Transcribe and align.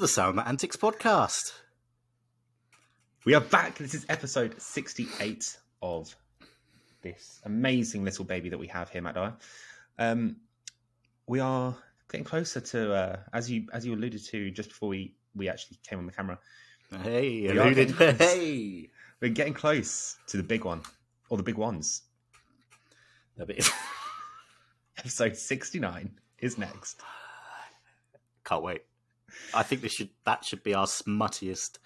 the 0.00 0.08
Sound 0.08 0.40
Antics 0.40 0.76
podcast. 0.76 1.52
We 3.26 3.34
are 3.34 3.40
back. 3.42 3.76
This 3.76 3.92
is 3.92 4.06
episode 4.08 4.58
68 4.58 5.58
of 5.82 6.16
this 7.02 7.38
amazing 7.44 8.02
little 8.02 8.24
baby 8.24 8.48
that 8.48 8.56
we 8.56 8.66
have 8.68 8.88
here, 8.88 9.02
Matt 9.02 9.16
Dyer. 9.16 9.34
Um, 9.98 10.36
we 11.26 11.38
are 11.38 11.76
getting 12.10 12.24
closer 12.24 12.62
to, 12.62 12.94
uh, 12.94 13.16
as 13.34 13.50
you 13.50 13.66
as 13.74 13.84
you 13.84 13.94
alluded 13.94 14.24
to 14.28 14.50
just 14.50 14.70
before 14.70 14.88
we, 14.88 15.16
we 15.34 15.50
actually 15.50 15.78
came 15.86 15.98
on 15.98 16.06
the 16.06 16.12
camera, 16.12 16.38
Hey, 17.02 17.42
We 17.42 17.58
alluded. 17.58 17.90
Hey, 17.90 18.88
we're 19.20 19.28
getting 19.28 19.52
close 19.52 20.16
to 20.28 20.38
the 20.38 20.42
big 20.42 20.64
one, 20.64 20.80
or 21.28 21.36
the 21.36 21.42
big 21.42 21.58
ones. 21.58 22.04
Episode 24.98 25.36
69 25.36 26.10
is 26.38 26.56
next. 26.56 27.02
can't 28.46 28.62
wait. 28.62 28.80
I 29.54 29.62
think 29.62 29.82
this 29.82 29.92
should 29.92 30.10
that 30.24 30.44
should 30.44 30.62
be 30.62 30.74
our 30.74 30.86
smuttiest 30.86 31.78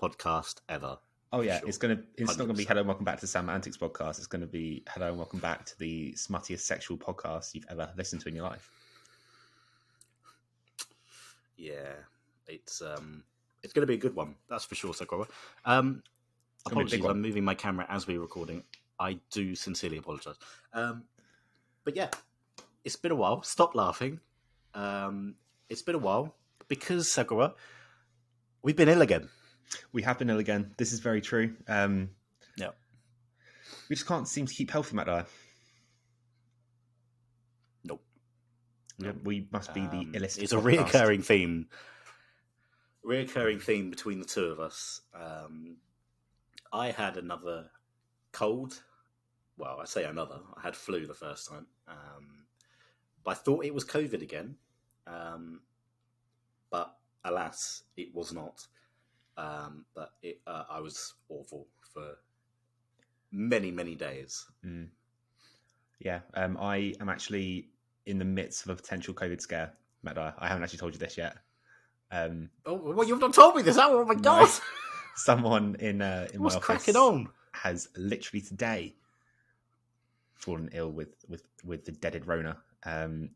podcast 0.00 0.60
ever. 0.68 0.98
Oh 1.32 1.42
yeah, 1.42 1.60
Sure. 1.60 1.68
it's 1.68 1.78
gonna 1.78 2.00
it's 2.16 2.36
not 2.38 2.46
gonna 2.46 2.54
be 2.58 2.64
hello 2.64 2.80
and 2.80 2.88
welcome 2.88 3.04
back 3.04 3.16
to 3.16 3.20
the 3.22 3.26
Sam 3.26 3.48
Antics 3.48 3.76
podcast. 3.76 4.18
It's 4.18 4.26
gonna 4.26 4.46
be 4.46 4.82
hello 4.88 5.08
and 5.08 5.16
welcome 5.16 5.38
back 5.38 5.64
to 5.66 5.78
the 5.78 6.12
smuttiest 6.12 6.60
sexual 6.60 6.96
podcast 6.98 7.54
you've 7.54 7.66
ever 7.68 7.90
listened 7.96 8.22
to 8.22 8.28
in 8.28 8.34
your 8.34 8.44
life. 8.44 8.68
Yeah, 11.56 11.92
it's 12.46 12.80
um, 12.82 13.22
it's 13.62 13.72
going 13.72 13.82
to 13.82 13.86
be 13.86 13.94
a 13.94 13.98
good 13.98 14.14
one. 14.16 14.34
That's 14.48 14.64
for 14.64 14.74
sure, 14.74 14.94
Sakura. 14.94 15.26
Um, 15.64 16.02
It's 16.54 16.64
gonna 16.72 16.84
be 16.84 16.88
a 16.88 16.90
big 16.90 17.00
apologies. 17.00 17.16
I'm 17.16 17.22
moving 17.22 17.44
my 17.44 17.54
camera 17.54 17.86
as 17.88 18.06
we're 18.06 18.20
recording. 18.20 18.62
I 18.98 19.18
do 19.30 19.54
sincerely 19.54 19.98
apologise. 19.98 20.36
Um, 20.72 21.04
but 21.84 21.96
yeah, 21.96 22.08
it's 22.84 22.96
been 22.96 23.12
a 23.12 23.16
while. 23.16 23.42
Stop 23.42 23.74
laughing. 23.74 24.20
Um, 24.74 25.34
it's 25.68 25.82
been 25.82 25.94
a 25.94 25.98
while 25.98 26.34
because 26.70 27.12
Sakura, 27.12 27.52
we've 28.62 28.76
been 28.76 28.88
ill 28.88 29.02
again. 29.02 29.28
We 29.92 30.00
have 30.02 30.18
been 30.18 30.30
ill 30.30 30.38
again. 30.38 30.72
This 30.78 30.92
is 30.92 31.00
very 31.00 31.20
true. 31.20 31.56
Um, 31.68 32.10
Yeah. 32.56 32.70
we 33.90 33.96
just 33.96 34.08
can't 34.08 34.26
seem 34.26 34.46
to 34.46 34.54
keep 34.54 34.70
healthy, 34.70 34.96
Matt 34.96 35.06
Dyer. 35.06 35.26
Nope. 37.84 38.02
We, 38.98 39.10
we 39.40 39.48
must 39.50 39.74
be 39.74 39.80
the 39.80 39.98
Um, 39.98 40.12
illest. 40.12 40.38
It's 40.38 40.52
a 40.52 40.56
reoccurring 40.56 41.24
theme. 41.24 41.68
Reoccurring 43.04 43.62
theme 43.62 43.90
between 43.90 44.18
the 44.20 44.26
two 44.26 44.44
of 44.44 44.60
us. 44.60 45.00
Um, 45.14 45.76
I 46.72 46.90
had 46.90 47.16
another 47.16 47.70
cold. 48.32 48.82
Well, 49.56 49.78
I 49.80 49.86
say 49.86 50.04
another. 50.04 50.40
I 50.56 50.60
had 50.62 50.76
flu 50.76 51.06
the 51.06 51.14
first 51.14 51.48
time, 51.48 51.66
um, 51.88 52.44
but 53.24 53.32
I 53.32 53.34
thought 53.34 53.64
it 53.64 53.74
was 53.74 53.84
COVID 53.84 54.22
again. 54.22 54.56
Um, 55.06 55.62
but 56.70 56.96
alas, 57.24 57.82
it 57.96 58.14
was 58.14 58.32
not. 58.32 58.66
Um, 59.36 59.84
but 59.94 60.12
it, 60.22 60.40
uh, 60.46 60.64
I 60.70 60.80
was 60.80 61.14
awful 61.28 61.66
for 61.92 62.14
many, 63.32 63.70
many 63.70 63.94
days. 63.94 64.44
Mm. 64.64 64.88
Yeah, 65.98 66.20
um, 66.34 66.56
I 66.60 66.94
am 67.00 67.08
actually 67.08 67.68
in 68.06 68.18
the 68.18 68.24
midst 68.24 68.64
of 68.64 68.70
a 68.70 68.76
potential 68.76 69.14
COVID 69.14 69.40
scare, 69.40 69.72
Matt 70.02 70.16
Dyer. 70.16 70.34
I 70.38 70.48
haven't 70.48 70.62
actually 70.62 70.78
told 70.78 70.94
you 70.94 70.98
this 70.98 71.16
yet. 71.18 71.36
Um, 72.10 72.50
Oh, 72.66 72.74
well, 72.74 73.06
you've 73.06 73.20
not 73.20 73.34
told 73.34 73.54
me 73.56 73.62
this. 73.62 73.76
Oh 73.78 74.04
my 74.04 74.14
No. 74.14 74.20
god! 74.22 74.48
someone 75.16 75.76
in 75.78 76.00
uh, 76.02 76.26
in 76.32 76.42
What's 76.42 76.54
my 76.56 76.60
cracking 76.60 76.96
on? 76.96 77.28
has 77.52 77.88
literally 77.96 78.40
today 78.40 78.94
fallen 80.34 80.70
ill 80.72 80.90
with 80.90 81.14
with 81.28 81.44
with 81.64 81.84
the 81.84 81.92
deaded 81.92 82.26
Rona, 82.26 82.56
um, 82.84 83.30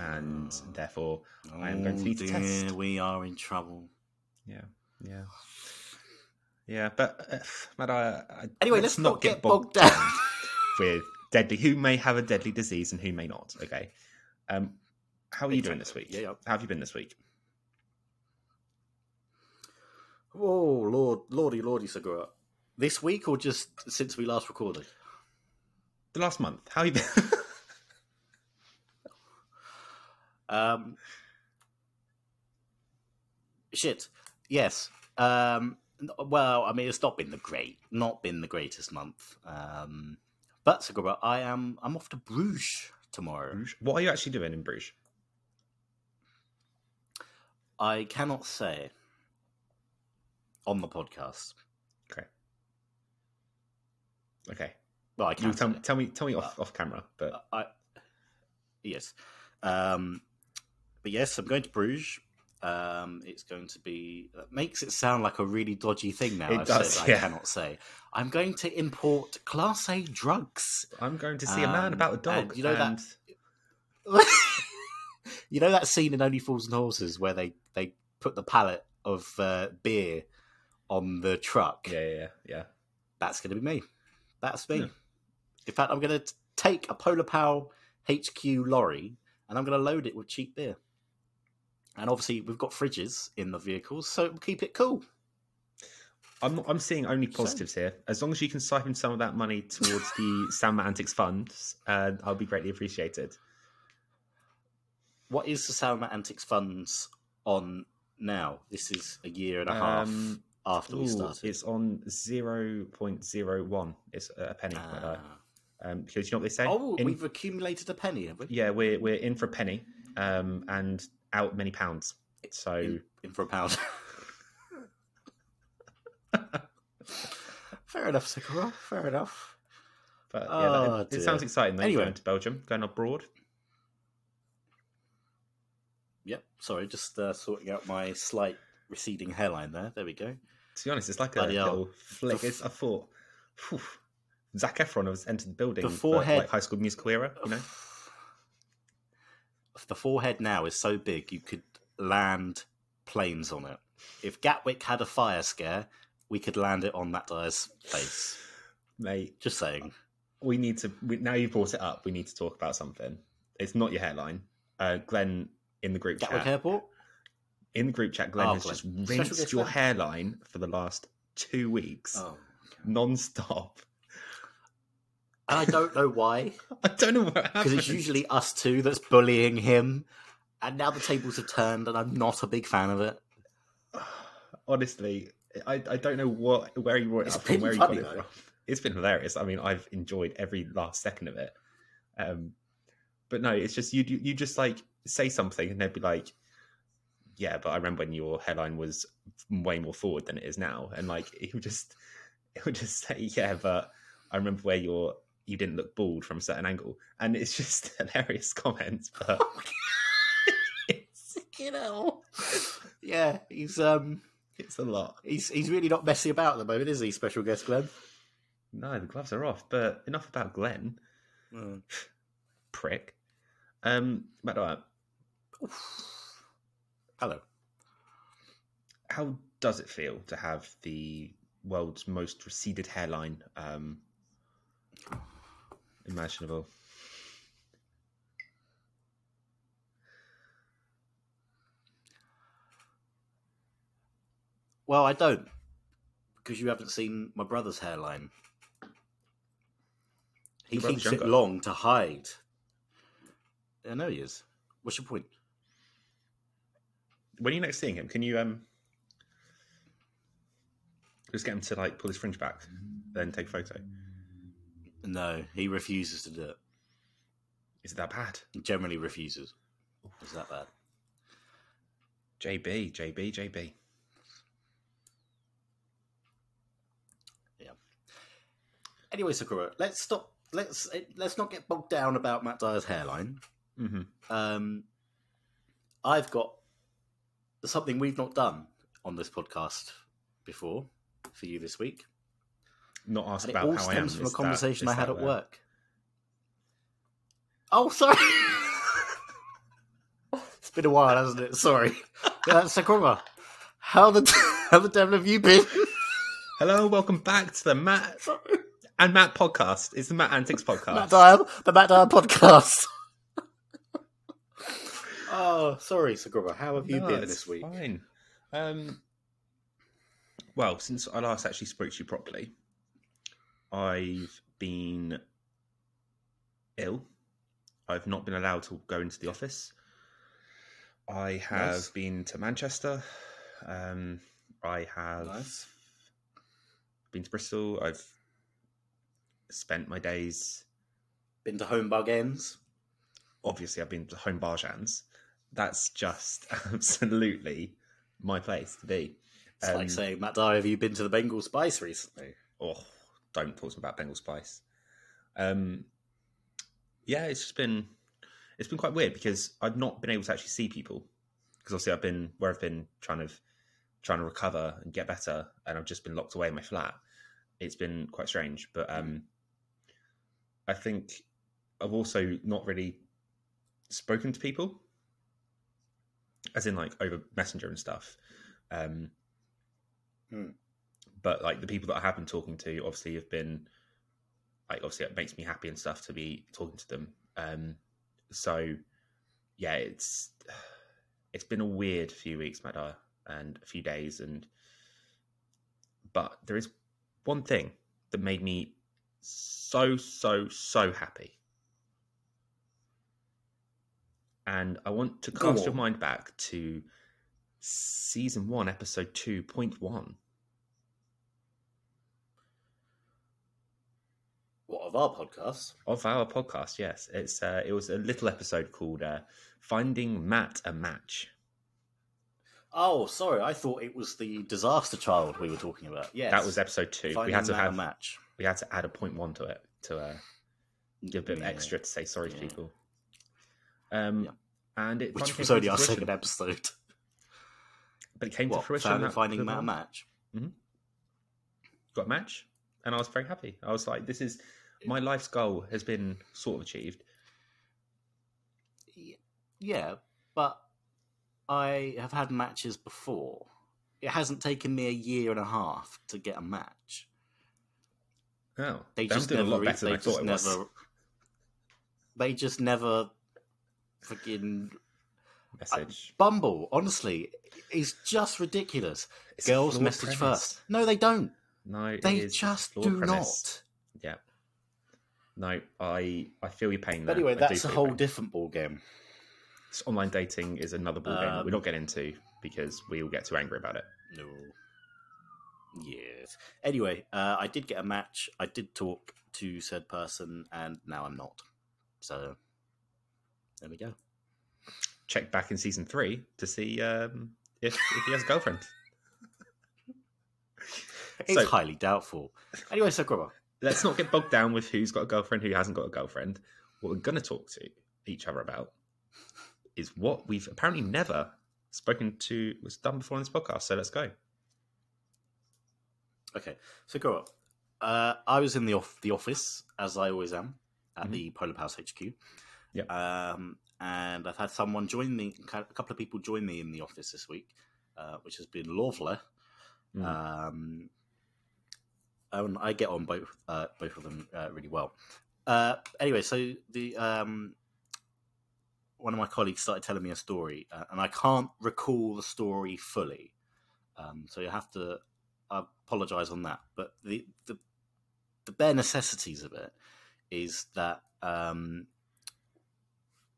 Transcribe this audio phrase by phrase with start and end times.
[0.00, 0.72] and Oh.
[0.72, 1.22] therefore
[1.54, 2.72] I am going to need to dear, test.
[2.72, 3.88] We are in trouble.
[4.46, 4.62] yeah,
[5.00, 5.24] yeah,
[6.66, 6.90] yeah.
[6.96, 7.38] But uh,
[7.78, 10.10] Matt, I, I, Anyway, let's, not get bogged down down.
[10.80, 13.54] with deadly who may have a deadly disease and who may not.
[13.62, 13.90] Okay,
[14.48, 14.72] um,
[15.30, 16.08] how are you doing this week?
[16.10, 16.32] Yeah, yeah.
[16.46, 17.14] How have you been this week?
[20.36, 22.26] oh Lord, Lordy, Lordy, Segura.
[22.76, 24.84] This week or just since we last recorded?
[26.12, 27.30] The last month, how have you been?
[30.48, 30.96] Um,
[33.72, 34.08] shit.
[34.48, 34.90] Yes.
[35.16, 35.76] Um,
[36.18, 39.36] well, I mean, it's not been the great, not been the greatest month.
[39.46, 40.18] Um,
[40.64, 41.78] but Segura, I am.
[41.82, 43.52] I'm off to Bruges tomorrow.
[43.52, 43.76] Bruges?
[43.80, 44.92] What are you actually doing in Bruges?
[47.78, 48.90] I cannot say
[50.66, 51.54] on the podcast.
[52.10, 52.26] Okay,
[54.50, 54.72] okay.
[55.16, 57.66] Well, I can tell, tell me, tell me off off camera, but I
[58.82, 59.14] yes,
[59.62, 60.20] um,
[61.04, 62.18] but yes, I'm going to Bruges.
[62.62, 66.50] Um, it's going to be that makes it sound like a really dodgy thing now.
[66.50, 67.16] It I've does, said yeah.
[67.16, 67.78] I cannot say.
[68.12, 70.86] I'm going to import Class A drugs.
[70.98, 72.48] I'm going to see a man Um, about a dog.
[72.48, 73.00] and you know that-
[75.50, 78.84] you know that scene in Only Fools and Horses where they they put the pallet
[79.04, 80.22] of uh, beer
[80.88, 81.88] on the truck.
[81.90, 82.62] Yeah, yeah, yeah, yeah.
[83.18, 83.82] That's going to be me.
[84.40, 84.78] That's me.
[84.80, 84.86] Yeah.
[85.66, 87.70] In fact, I'm going to take a Polar Pal
[88.10, 89.16] HQ lorry
[89.48, 90.76] and I'm going to load it with cheap beer.
[91.96, 95.02] And obviously, we've got fridges in the vehicles, so keep it cool.
[96.42, 97.94] I'm I'm seeing only positives here.
[98.08, 101.76] As long as you can siphon some of that money towards the Sam Antics funds,
[101.86, 103.36] uh, I'll be greatly appreciated.
[105.28, 107.08] What is the Salma Antics Funds
[107.44, 107.84] on
[108.18, 108.58] now?
[108.70, 111.48] This is a year and a half Um, after we started.
[111.48, 113.94] it's on zero point zero one.
[114.12, 114.76] It's a penny.
[114.78, 115.18] Ah.
[115.82, 116.66] um, because you know what they say.
[116.68, 118.46] oh, In- we've accumulated a penny, have we?
[118.50, 119.84] yeah, we're we're in for a penny,
[120.16, 122.14] um, and out many pounds.
[122.50, 123.76] So In, in for a pound.
[127.86, 128.70] Fair enough, Sakura.
[128.72, 129.56] Fair enough.
[130.32, 131.20] But yeah, Oh, that, it, dear.
[131.20, 131.76] sounds exciting.
[131.76, 132.02] Though, Anyway.
[132.04, 133.24] going to Belgium, going abroad.
[136.24, 136.42] Yep.
[136.58, 138.56] Sorry, just uh, sorting out my slight
[138.88, 139.92] receding hairline there.
[139.94, 140.34] There we go.
[140.76, 141.66] To be honest, it's like a Bloody hell.
[141.66, 142.40] little flick.
[142.40, 143.06] The f- It's, I thought,
[143.56, 143.80] phew,
[144.58, 145.82] Zac Efron has entered the building.
[145.82, 147.32] The for, forehead- like High School Musical era.
[147.44, 147.60] You know,
[149.88, 151.62] The forehead now is so big you could
[151.98, 152.64] land
[153.06, 153.76] planes on it.
[154.22, 155.86] If Gatwick had a fire scare,
[156.28, 158.38] we could land it on that guy's face.
[158.98, 159.38] mate.
[159.40, 159.92] Just saying.
[160.40, 160.92] We need to.
[161.06, 162.04] We, now you've brought it up.
[162.04, 163.18] We need to talk about something.
[163.58, 164.42] It's not your hairline.
[164.78, 165.48] Uh, Glenn
[165.82, 166.46] in the group Gatwick chat.
[166.46, 166.84] Airport?
[167.74, 168.74] In the group chat, Glenn Oh, has Glenn.
[169.06, 172.36] just rinsed your hairline for the last two weeks, Oh.
[172.84, 173.80] non-stop.
[175.48, 176.52] And I don't know why,
[176.82, 177.52] I don't know what happened.
[177.52, 180.04] because it's usually us two that's bullying him.
[180.62, 183.20] And now the tables have turned, and I'm not a big fan of it.
[184.68, 185.30] honestly,
[185.66, 187.96] I, I don't know what where he brought it It's up from, where he got
[187.96, 188.24] it from.
[188.66, 189.36] It's been hilarious.
[189.36, 191.52] I mean, I've enjoyed every last second of it.
[192.18, 192.52] Um,
[193.28, 194.04] but no, it's just you.
[194.04, 196.32] You just like say something, and they'd be like,
[197.36, 199.06] "Yeah, but I remember when your hairline was
[199.50, 201.94] way more forward than it is now," and like it would just,
[202.54, 203.90] it would just say, "Yeah, but
[204.30, 205.14] I remember where your
[205.46, 209.10] you didn't look bald from a certain angle," and it's just hilarious comments.
[209.26, 209.40] But
[210.88, 212.22] it's You know.
[213.02, 214.22] Yeah, he's um
[214.58, 215.16] it's a lot.
[215.24, 217.88] he's he's really not messy about at the moment, is he, special guest Glenn?
[218.72, 219.68] No, the gloves are off.
[219.68, 220.98] But enough about Glenn,
[221.52, 221.82] Mm.
[222.72, 223.14] prick.
[223.84, 224.78] Um, Matt, Dyer,
[227.20, 227.38] Hello.
[229.10, 231.30] how does it feel to have the
[231.64, 233.98] world's most receded hairline um,
[236.06, 236.66] imaginable?
[244.86, 245.48] Well, I don't.
[246.36, 248.30] Because you haven't seen my brother's hairline.
[250.66, 252.28] He keeps it long to hide.
[253.88, 254.42] I know he is.
[254.82, 255.24] What's your point?
[257.38, 258.08] When are you next seeing him?
[258.08, 258.62] Can you um
[261.32, 262.62] just get him to like pull his fringe back,
[263.12, 263.76] then take a photo?
[265.04, 266.56] No, he refuses to do it.
[267.84, 268.40] Is it that bad?
[268.52, 269.52] He generally refuses.
[270.22, 270.66] Is that bad?
[272.40, 273.72] JB, JB, JB.
[277.58, 277.68] Yeah.
[279.12, 280.32] Anyway, Sakura, let's stop.
[280.52, 283.38] Let's let's not get bogged down about Matt Dyer's hairline.
[283.80, 284.02] Mm-hmm.
[284.32, 284.84] Um,
[286.04, 286.54] I've got
[287.64, 288.66] something we've not done
[289.04, 289.92] on this podcast
[290.44, 290.86] before
[291.32, 292.04] for you this week,
[293.06, 294.08] Not asked it about all how I am.
[294.08, 295.60] stems from a that- conversation I had at work.
[297.72, 298.16] Oh, sorry.
[300.58, 301.54] it's been a while, hasn't it?
[301.56, 301.92] Sorry,
[302.48, 303.22] uh, Sakura.
[303.78, 304.22] How the
[304.70, 305.64] how the devil have you been?
[306.58, 308.26] Hello, welcome back to the Matt
[308.98, 309.94] and Matt podcast.
[309.96, 310.94] It's the Matt Antics podcast.
[310.94, 312.86] Matt Dyer, the Matt Dyer podcast.
[315.32, 316.54] oh, sorry, Sakura.
[316.54, 317.62] How have you No, been this week?
[317.62, 318.00] Fine.
[318.52, 319.00] Um,
[320.54, 322.52] well, since I last actually spoke to you properly,
[323.74, 325.18] I've been
[326.76, 327.02] ill.
[327.88, 329.72] I've not been allowed to go into the office.
[331.08, 331.90] I have Nice.
[331.90, 333.02] been to Manchester.
[333.66, 334.20] Um,
[334.62, 335.66] I have Nice.
[337.10, 337.80] been to Bristol.
[337.82, 338.02] I've
[339.50, 340.64] spent my days.
[341.42, 342.56] Been to Home Bargains.
[343.44, 345.02] Obviously, I've been to Home Bargains.
[345.52, 347.74] That's just absolutely
[348.22, 349.16] my place to be.
[349.58, 352.34] It's Um, like saying, Matt Dyer, have you been to the Bengal Spice recently?
[352.60, 352.78] oh,
[353.34, 354.62] don't talk to about Bengal Spice.
[355.36, 355.84] Um,
[357.04, 357.86] yeah, it's just been
[358.58, 361.04] it's been quite weird because I've not been able to actually see people
[361.58, 363.28] because obviously I've been where I've been trying to
[364.02, 366.94] trying to recover and get better, and I've just been locked away in my flat.
[367.60, 369.22] It's been quite strange, but um,
[370.68, 371.22] I think
[371.80, 372.96] I've also not really
[373.88, 374.80] spoken to people,
[376.54, 378.16] as in like over Messenger and stuff.
[378.70, 379.10] Um,
[380.30, 380.50] Hmm.
[381.24, 383.66] But like the people that I have been talking to, obviously, have been
[384.70, 387.08] like obviously it makes me happy and stuff to be talking to them.
[387.36, 387.74] Um,
[388.30, 388.76] so
[389.56, 390.30] yeah, it's
[391.32, 392.94] it's been a weird few weeks, Madar,
[393.26, 394.46] and a few days, and
[396.12, 396.68] but there is
[397.24, 397.72] one thing
[398.10, 398.74] that made me
[399.22, 401.38] so so so happy.
[404.46, 406.82] And I want to Go cast your mind back to
[407.60, 410.16] season one, episode two point one.
[414.74, 415.74] What, of our podcast?
[415.86, 416.78] of our podcast.
[416.80, 419.20] Yes, it's uh, it was a little episode called uh,
[419.60, 421.28] "Finding Matt a Match."
[422.72, 426.08] Oh, sorry, I thought it was the disaster child we were talking about.
[426.12, 426.32] Yes.
[426.32, 427.12] That was episode two.
[427.12, 428.18] Finding we had to Matt a have match.
[428.36, 430.14] we had to add a point one to it to uh,
[431.08, 431.48] give a bit of Yeah.
[431.50, 432.72] extra to say sorry to people.
[433.92, 434.30] Um, Yeah.
[434.76, 435.94] and it Which was only our fruition.
[435.94, 436.68] second episode.
[438.18, 439.00] but it came What, to fruition.
[439.02, 440.08] that- finding Matt a match.
[441.94, 442.48] got a match,
[442.84, 443.56] and I was very happy.
[443.62, 444.42] I was like, "This is
[444.86, 447.02] my life's goal has been sort of achieved."
[449.60, 449.94] Yeah,
[450.34, 450.58] but
[451.48, 453.46] I have had matches before.
[454.02, 457.08] It hasn't taken me a year and a half to get a match.
[458.58, 459.42] Oh, They just never.
[459.42, 460.46] a lot better they than I thought just it was.
[460.46, 460.64] never.
[462.16, 463.10] They just never.
[464.06, 464.70] Freaking
[465.58, 466.10] Message.
[466.10, 467.30] Uh, Bumble, honestly,
[467.70, 469.08] is just ridiculous.
[469.38, 470.18] It's Girls message premise.
[470.54, 470.60] first.
[470.68, 471.32] No, they don't.
[471.64, 473.62] No, They just do premise.
[474.02, 474.16] Yeah.
[475.36, 477.04] No, I I feel your pain.
[477.06, 477.14] There.
[477.14, 478.80] Anyway, I that's a whole different ball game.
[479.86, 483.24] Online dating is another ballgame that we're Um, not getting into because we will get
[483.24, 483.84] too angry about it.
[484.16, 484.24] No.
[485.84, 486.36] Yes.
[486.62, 488.30] Anyway, uh, I did get a match.
[488.38, 491.42] I did talk to said person, and now I'm not.
[491.98, 492.36] So
[493.60, 493.94] there we go.
[495.08, 498.60] Check back in season three to see um, if, if he has a girlfriend.
[501.26, 502.32] It's So- highly doubtful.
[502.72, 503.32] Anyway, so Grubber.
[503.62, 506.40] Let's not get bogged down with who's got a girlfriend, who hasn't got a girlfriend.
[506.80, 507.68] What we're going to talk to
[508.06, 508.72] each other about
[509.76, 511.30] is what we've apparently never
[511.70, 513.62] spoken to, was done before on this podcast.
[513.62, 514.10] So let's go.
[516.36, 516.56] Okay,
[516.86, 517.28] so go up.
[517.80, 520.54] Uh, I was in the off the office as I always am
[520.96, 521.10] at Mhm.
[521.12, 522.14] the Polar House HQ.
[522.72, 522.90] Yep.
[522.90, 525.34] Um, and I've had someone join me.
[525.52, 527.54] A couple of people join me in the office this week,
[527.96, 529.16] uh, which has been lovely.
[529.94, 530.04] Mm.
[530.04, 530.90] Um,
[532.34, 534.94] and I get on both uh, both of them uh, really well.
[535.46, 537.54] Uh, anyway, so the um,
[538.98, 542.22] one of my colleagues started telling me a story, uh, and I can't recall the
[542.22, 543.32] story fully.
[543.96, 544.98] Um, so you have to
[545.50, 546.60] I apologize on that.
[546.74, 547.58] But the, the
[548.46, 549.72] the bare necessities of it
[550.30, 551.86] is that um,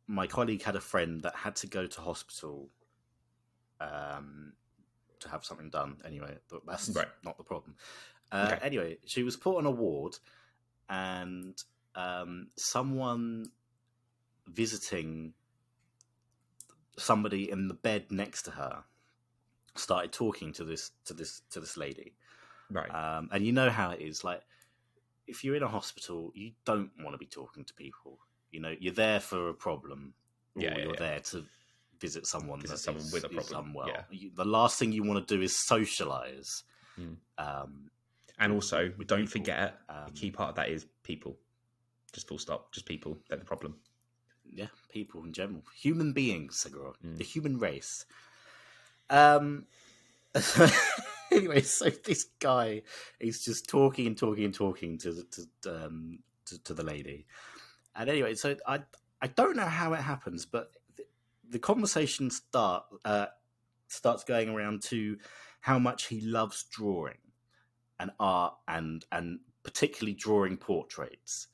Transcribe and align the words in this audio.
my 0.07 0.27
colleague 0.27 0.63
had 0.63 0.77
a 0.77 0.81
friend 0.81 1.23
that 1.23 1.35
had 1.35 1.57
to 1.57 1.67
go 1.67 1.87
to 1.87 2.01
hospital 2.01 2.69
um, 3.81 4.53
to 5.21 5.29
have 5.29 5.45
something 5.45 5.71
done. 5.71 5.99
Anyway, 6.05 6.37
but 6.49 6.65
that's 6.67 6.89
Right. 6.91 7.07
not 7.25 7.37
the 7.37 7.45
problem. 7.45 7.75
Uh, 8.33 8.51
Okay. 8.55 8.67
Anyway, 8.67 8.99
she 9.07 9.23
was 9.23 9.37
put 9.37 9.57
on 9.57 9.67
a 9.67 9.71
ward, 9.71 10.19
and 10.89 11.63
um, 11.95 12.49
someone 12.57 13.51
visiting 14.49 15.33
somebody 16.99 17.51
in 17.51 17.69
the 17.69 17.75
bed 17.75 18.11
next 18.11 18.43
to 18.43 18.51
her 18.53 18.83
started 19.75 20.13
talking 20.13 20.53
to 20.53 20.65
this 20.65 20.93
to 21.05 21.13
this 21.13 21.43
to 21.51 21.61
this 21.61 21.77
lady 21.77 22.15
Right. 22.71 22.89
um, 22.91 23.29
and 23.33 23.45
you 23.45 23.53
know 23.53 23.69
how 23.71 23.91
it 23.91 24.01
is 24.01 24.25
like 24.25 24.41
if 25.27 25.45
you're 25.45 25.55
in 25.57 25.63
a 25.63 25.69
hospital 25.69 26.33
you 26.35 26.53
don't 26.65 26.91
want 27.01 27.13
to 27.13 27.19
be 27.19 27.27
talking 27.27 27.65
to 27.65 27.75
people 27.75 28.19
you 28.51 28.61
know 28.61 28.75
you're 28.81 28.95
there 28.95 29.21
for 29.21 29.51
a 29.51 29.55
problem 29.55 30.15
or 30.55 30.63
Yeah, 30.63 30.71
yeah, 30.77 30.85
you're 30.85 30.93
yeah. 30.95 30.99
there 30.99 31.21
to 31.21 31.45
visit 32.01 32.27
someone 32.27 32.61
Visit 32.61 32.75
that 32.75 32.79
someone 32.79 33.05
is- 33.05 33.13
with 33.13 33.25
a 33.25 33.29
problem, 33.29 33.67
unwell. 33.69 33.89
yeah. 33.89 34.03
You- 34.11 34.31
the 34.35 34.45
last 34.45 34.79
thing 34.79 34.93
you 34.93 35.03
want 35.05 35.27
to 35.27 35.37
do 35.37 35.43
is 35.43 35.55
socialize 35.67 36.65
Mm. 36.99 37.17
um, 37.37 37.91
and 38.39 38.53
also, 38.53 38.93
with 38.99 39.07
don't 39.09 39.21
people. 39.27 39.41
forget, 39.41 39.81
Um, 39.89 39.97
a 40.09 40.11
key 40.13 40.31
part 40.31 40.51
of 40.51 40.55
that 40.57 40.69
is 40.69 40.87
people. 41.03 41.37
Just 42.13 42.29
full 42.29 42.39
stop. 42.39 42.73
Just 42.73 42.87
people. 42.87 43.19
They're 43.29 43.39
the 43.39 43.45
problem. 43.45 43.77
yeah 44.53 44.69
people 44.89 45.25
in 45.25 45.33
general 45.33 45.63
human 45.75 46.13
beings 46.13 46.57
Segura, 46.57 46.93
Mm. 47.05 47.17
the 47.19 47.25
human 47.25 47.59
race 47.59 48.07
um 49.11 49.67
anyway 51.33 51.61
so 51.63 51.91
this 51.91 52.25
guy 52.39 52.83
is 53.21 53.45
just 53.45 53.69
talking 53.69 54.07
and 54.07 54.17
talking 54.17 54.45
and 54.45 54.55
talking 54.55 54.99
to 54.99 55.13
the- 55.13 55.25
to 55.63 55.85
um 55.87 56.19
to, 56.45 56.63
to 56.63 56.75
the 56.75 56.83
lady 56.85 57.27
and 57.97 58.09
anyway 58.09 58.35
so 58.35 58.55
i 58.67 58.79
i 59.21 59.27
don't 59.27 59.57
know 59.57 59.65
how 59.67 59.93
it 59.95 60.01
happens 60.01 60.47
but 60.47 60.71
the, 60.97 61.05
the 61.51 61.59
conversation 61.59 62.31
start 62.31 62.85
uh 63.05 63.27
starts 63.89 64.23
going 64.25 64.49
around 64.49 64.83
to 64.83 65.19
how 65.61 65.79
much 65.79 66.07
he 66.07 66.21
loves 66.21 66.65
drawing 66.71 67.19
and 67.99 68.11
art 68.21 68.55
and 68.69 69.05
and 69.13 69.41
particularly 69.63 70.15
drawing 70.15 70.57
portraits 70.57 71.49